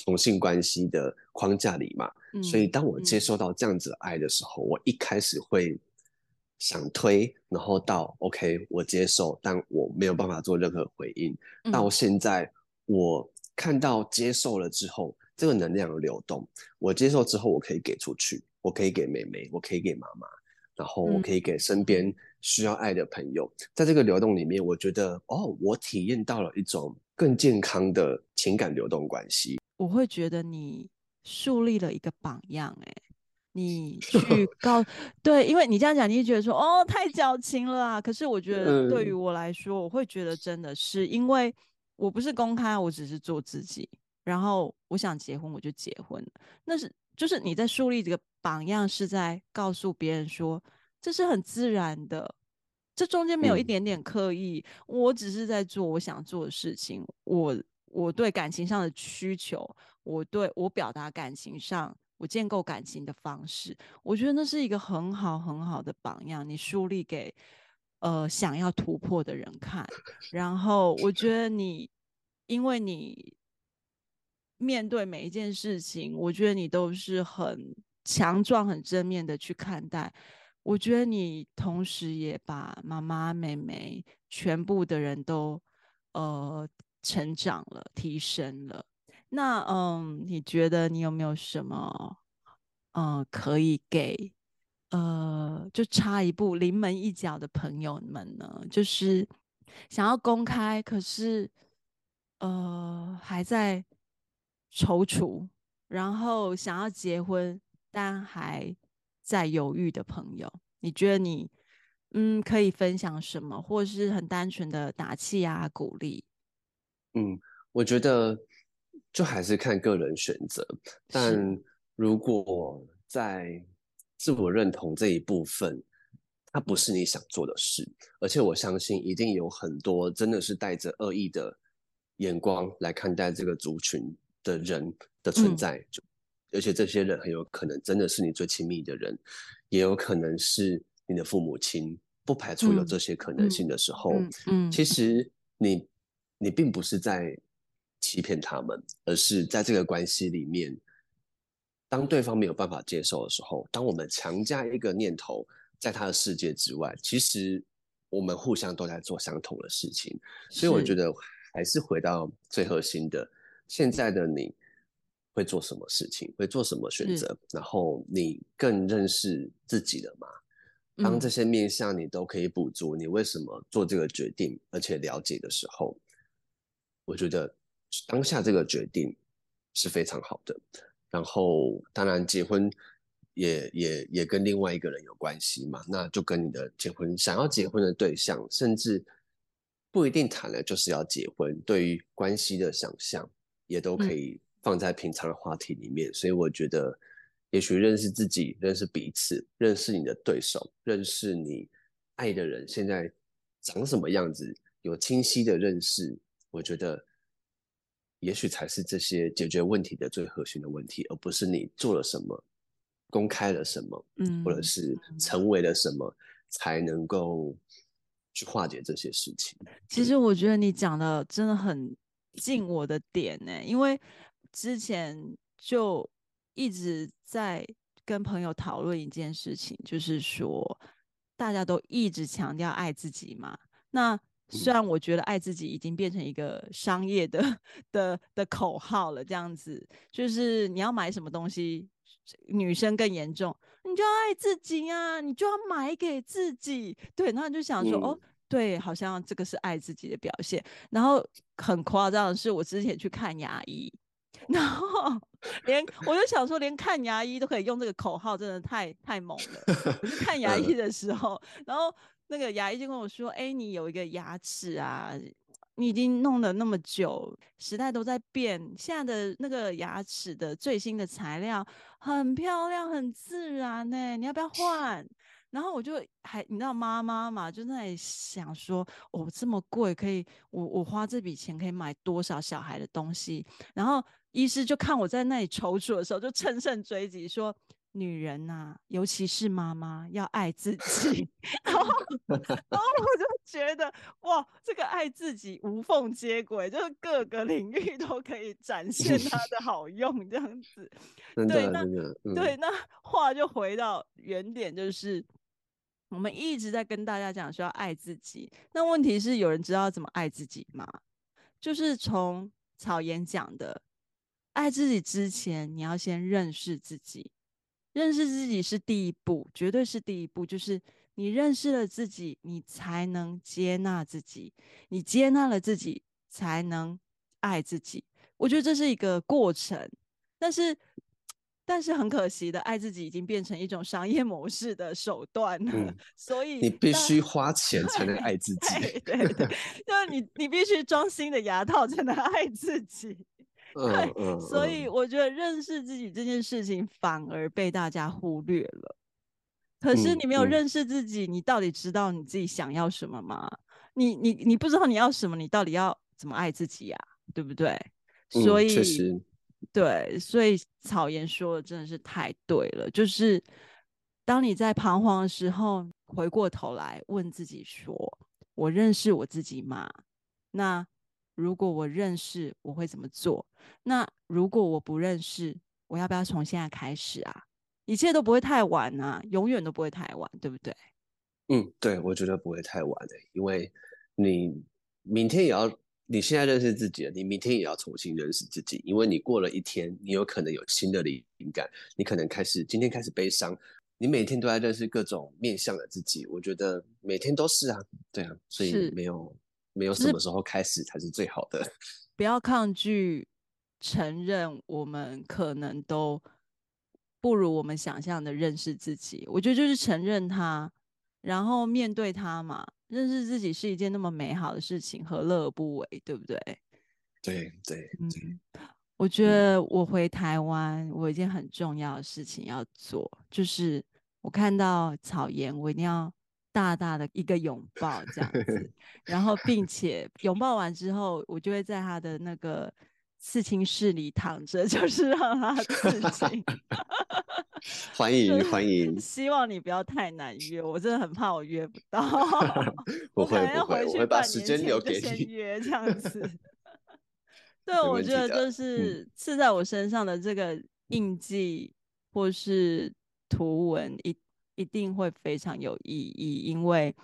[0.06, 5.78] 同性关系的框架里嘛，嗯，所以当我接受到这样子的爱的时候，我一开始会。
[6.60, 11.36] 想推，然后到 OK，我接受，但我没有办法做任何回应。
[11.64, 12.49] 嗯、到现在，
[12.86, 16.47] 我看到接受了之后，这个能量的流动，
[16.80, 20.28] 我接受之后，我可以给出去，我可以给妹妹，我可以给妈妈，
[20.76, 23.45] 然后我可以给身边需要爱的朋友。
[23.45, 29.60] 嗯、在这个流动里面，我觉得哦，我体验到了一种更健康的情感流动关系。
[29.78, 30.89] 我会觉得你
[31.24, 32.93] 树立了一个榜样，哎。
[33.58, 34.84] 你去告
[35.24, 38.01] 对，因为你这样讲，你就觉得说哦，太矫情了啊。
[38.01, 41.56] 可是我觉得对于我来说，我会觉得真的是，因为
[41.95, 43.89] 我不是公开，我只是做自己。
[44.26, 46.22] 然后我想结婚，我就结婚。
[46.66, 50.62] 那是就是你在树立这个榜样，是在告诉别人说，
[51.01, 52.36] 这是很自然的，
[52.93, 57.06] 这中间没有一点点刻意，我只是在做我想做的事情。
[57.24, 59.66] 我我对感情上的需求，
[60.03, 61.95] 我对我表达感情上。
[62.18, 67.34] 我建构感情的方式，我觉得那是一个很好很好的榜样，你树立给
[67.99, 69.86] 呃想要突破的人看。
[70.32, 71.89] 然后我觉得你，
[72.47, 73.36] 因为你
[74.57, 80.13] 面对每一件事情，我觉得你都是很强壮、很正面的去看待。
[80.63, 85.61] 我觉得你同时也把妈妈、妹妹全部的人都
[86.13, 86.68] 呃
[87.03, 88.84] 成长了、提升了。
[89.36, 92.17] 那嗯，你觉得你有没有什么
[92.93, 94.31] 嗯可以给
[94.91, 98.61] 呃就差一步临门一脚的朋友们呢？
[98.71, 99.27] 就是
[99.89, 101.51] 想要公开，可是
[102.39, 103.83] 呃还在
[104.71, 105.49] 踌躇，
[105.89, 107.59] 然后想要结婚
[107.91, 108.73] 但还
[109.21, 111.51] 在犹豫的朋友，你觉得你
[112.11, 116.23] 嗯可以分享什么，或是很单纯的打气啊、鼓励？
[117.15, 117.38] 嗯，
[117.73, 118.39] 我觉得。
[119.16, 120.61] 就还是看个人选择，
[121.07, 121.57] 但
[121.95, 123.63] 如果在
[124.18, 125.82] 自我认同这一部分，
[126.51, 127.89] 它不是你想做的事，
[128.20, 131.57] 而且我相信一定有很多真的是带着恶意的
[132.18, 134.13] 眼光来看待这个族群
[134.43, 134.93] 的人
[135.24, 139.18] 的存在，就、嗯、而且这些人很有可能真的是你最亲密的人，
[139.70, 144.72] 也有可能是你的父母亲，不排除有这些可能性的时候，嗯，嗯嗯。
[144.72, 145.88] 其实你
[146.38, 147.34] 你并不是在。
[148.02, 150.78] 欺骗他们，而是在这个关系里面，
[151.89, 155.46] 当对方没有办法接受的时候，当我们强加一个念头
[155.80, 157.64] 在他的世界之外，其实
[158.10, 160.20] 我们互相都在做相同的事情。
[160.50, 161.12] 所以我觉得
[161.54, 163.28] 还是回到最核心的，
[163.68, 164.54] 现在的你
[165.34, 170.28] 会做什么事情，会做什么选择，然后你更认识自己了吗？
[170.98, 175.98] 当这些面向你都可以补足，你为什么做这个决定，而且了解的时候，
[177.06, 177.56] 我觉得。
[178.08, 179.16] 当下这个决定
[179.74, 180.56] 是非常好的。
[181.12, 182.70] 然后，当然结婚
[183.36, 189.02] 也也也跟另外一个人有关系嘛，那就跟你的结婚想要结婚的对象，甚至
[189.91, 193.30] 不一定谈了就是要结婚，对于关系的想象
[193.68, 196.10] 也都可以放在平常的话题里面。
[196.10, 197.00] 嗯、所以我觉得，
[197.52, 201.70] 也许认识自己、认识彼此、认识你的对手、认识你
[202.16, 203.10] 爱的人现在
[203.62, 206.18] 长什么样子，有清晰的认识，
[206.52, 207.05] 我觉得。
[208.20, 212.43] 也许才是这些解决问题的最核心的问题，而不是你做了什么、
[213.09, 216.16] 公开了什么，嗯，或者是成为了什么，嗯、
[216.49, 217.55] 才能够
[218.34, 219.59] 去化解这些事情。
[219.88, 221.95] 其实我觉得你讲的真的很
[222.41, 223.99] 近我的点呢，因为
[224.51, 225.16] 之前
[225.57, 226.09] 就
[226.55, 227.66] 一直在
[228.03, 230.80] 跟朋友讨论一件事情，就是说
[231.36, 233.57] 大家都一直强调爱自己嘛，
[233.91, 234.20] 那。
[234.50, 237.60] 虽然我觉得爱自己已经变成一个商业的
[237.91, 241.88] 的的口号了，这样子就是你要买什么东西，
[242.48, 246.96] 女生更严重，你就要爱自己啊，你就要买给自己。
[247.16, 250.64] 对，然后就想说，哦，对，好像这个是爱自己的表现。
[250.91, 251.26] 然后
[251.58, 253.91] 很夸张的是，我之前去看牙医，
[254.48, 254.88] 然后
[255.66, 259.76] 连我就想说，连看牙医都可以用这个口号，真的太太猛了。
[260.04, 261.93] 我去看牙医的时候，然后。
[262.28, 265.13] 那个牙医就跟我说：“哎、你有一个牙齿啊，
[265.76, 271.65] 你已经弄了那么久，时代都在变，现在的那个牙齿的最新的材料
[271.99, 275.07] 很漂亮，很自然呢，你要不要换？”
[275.51, 287.55] 然后我就还你知道妈妈嘛，就在想说：“哦，这么贵，可以我我花这笔钱可以买多少小孩的东西？”然后医师就看我在那里踌躇的时候，就乘胜追击说。
[287.96, 291.30] 女人呐、啊，尤其是妈妈，要爱自己。
[291.64, 291.82] 然后，
[292.28, 293.91] 然后我就觉得，
[294.22, 300.91] 哇，这个爱自己无缝接轨，就是各个领域都可以展现它的好用，这样子。
[301.36, 302.68] 对，那、嗯、对，那
[303.02, 305.24] 话就回到原点，就是
[306.10, 308.52] 我们一直在跟大家讲说要爱自己。
[308.74, 310.86] 那问题是，有人知道怎么爱自己吗？
[311.62, 313.82] 就是从草原讲的，
[314.52, 317.32] 爱自己之前，你要先认识自己。
[317.96, 320.46] 认识自己是第一步，绝对是第一步。
[320.46, 320.80] 就是
[321.16, 324.52] 你认识了自己，你才能接纳自己；
[324.89, 327.00] 你接纳了自己，才能
[327.39, 328.04] 爱自己。
[328.36, 329.89] 我觉得这是一个过程，
[330.38, 330.78] 但是，
[331.64, 335.72] 但是很可惜的，爱自己已经变成一种商业模式的手段了。
[335.74, 338.76] 嗯、所以你必须花钱才能爱 自己。
[338.76, 339.48] 对对对，对，
[339.88, 343.18] 就是你，你必须装新的牙套才能爱自己。
[343.84, 348.95] 对，嗯、所以我觉得认识自己这件事情反而被大家忽略了。
[349.82, 353.49] 可是你没有认识自己，嗯嗯、你到底知道你自己想要什么吗？
[353.93, 356.97] 你你你不知道你要什么，你到底要怎么爱自己呀？
[357.34, 357.78] 对不对？
[358.30, 358.80] 所以，
[359.11, 359.21] 嗯、
[359.73, 362.89] 对，所以草颜说的真的是太对了。
[362.91, 363.43] 就是
[364.23, 367.93] 当你在彷徨的时候，回过头来问自己说
[368.55, 369.89] ：“我认识我自己吗？”
[370.51, 370.88] 那。
[371.36, 373.45] 如果我认识，我会怎么做？
[373.83, 375.55] 那如果我不认识，
[375.88, 377.43] 我要不要从现在开始啊？
[377.86, 380.75] 一切都不会太晚啊，永远都不会太晚，对不对？
[381.49, 383.71] 嗯，对，我觉得不会太晚的，因为
[384.15, 384.63] 你
[385.03, 385.71] 明天也要，
[386.07, 391.23] 你现在认识自己了，你明天也要重新认识自己，因为你过了一天，你有可能有新的灵
[391.53, 393.55] 感，你可能开始今天开始悲伤，
[393.99, 397.79] 你每天都在认识各种面向的自己，我觉得每天都是啊，
[398.11, 399.36] 对啊，所以没有。
[399.76, 401.61] 没有什么时候开始才是最好的。
[402.15, 403.28] 不要抗拒
[403.82, 406.21] 承认，我们可能都
[407.19, 409.26] 不如我们想象的认识自己。
[409.28, 410.71] 我觉得就是承认它，
[411.21, 412.65] 然后面对它嘛。
[412.88, 416.01] 认识自己是一件那么美好的事情，何乐而不为？
[416.05, 416.39] 对不对？
[417.21, 418.39] 对对，嗯。
[418.95, 423.84] 我觉得我回台湾，我有一件很重要的事情要做，就是
[424.21, 426.13] 我看到草原，我一定要。
[426.56, 428.72] 大大的一个拥抱，这样子，
[429.03, 432.74] 然后并且拥抱完之后，我就会在他的那个
[433.20, 436.41] 刺青室里躺着， 就是让他刺青。
[437.93, 442.01] 欢迎欢迎，希望你不要太难约，我真的很怕我约不到。
[443.14, 445.34] 不会不会，我会把时间留给你。
[445.34, 446.22] 约这样子。
[447.66, 451.74] 对，我觉得就是刺在我身上的这个印记
[452.14, 452.93] 或是
[453.28, 454.16] 图文一。
[454.56, 456.95] 一定会非常有意义，因为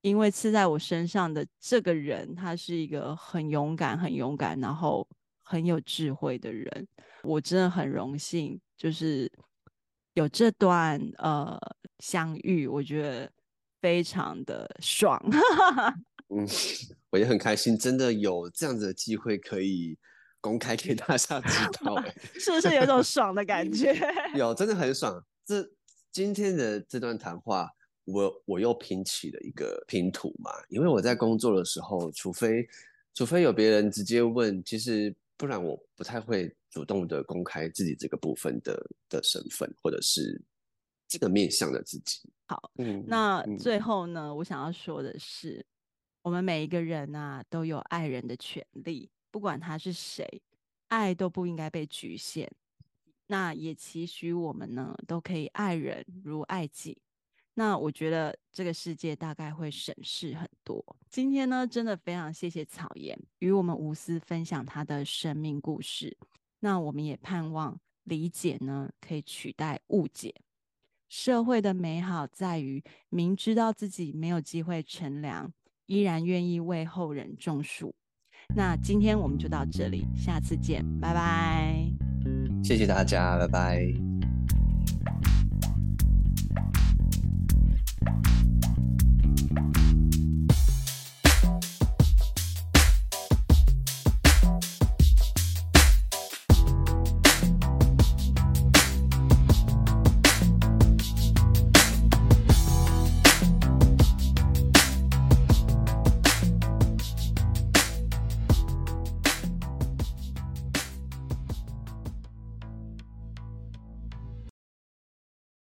[0.00, 5.06] 因为刺在我身上的这个人，他是一个很勇敢、很勇敢，然后
[5.42, 6.88] 很有智慧的人。
[7.22, 9.30] 我真的很荣幸，就是
[10.14, 11.58] 有这段呃
[11.98, 13.30] 相遇，我觉得
[13.80, 15.20] 非常的爽。
[16.30, 16.46] 嗯，
[17.10, 19.98] 我也很开心，真的有这样子的机会可以
[20.40, 22.00] 公开给大家知道，
[22.38, 23.94] 是不是有一种爽的感觉？
[24.36, 25.24] 有，真的很爽。
[25.44, 25.68] 这
[26.18, 30.50] 今天的这段谈话，我我又拼起了一个拼图嘛。
[30.68, 32.68] 因为我在工作的时候，除非
[33.14, 40.42] 除非有别人直接问，其实不然我不太会主动的公开自己这个部分的的身份，或者是
[41.06, 42.28] 这个面向的自己。
[42.48, 45.64] 好，嗯，那最后呢，嗯，我想要说的是，
[46.22, 49.08] 我们每一个人啊，都有爱人的权利。
[49.30, 50.42] 不管他是谁，
[50.88, 52.50] 爱都不应该被局限。
[53.28, 56.98] 那也期许我们呢，都可以爱人如爱己。
[57.54, 60.84] 那我觉得这个世界大概会省事很多。
[61.10, 66.16] 今天呢，真的非常谢谢草颜与我们无私分享他的生命故事。
[66.60, 70.34] 那我们也盼望理解呢，可以取代误解。
[71.08, 75.52] 社会的美好在于明知道自己没有机会乘凉，
[75.86, 77.94] 依然愿意为后人种树。
[78.54, 82.07] 那今天我们就到这里，下次见，拜拜。
[82.62, 84.07] 谢谢大家，拜拜。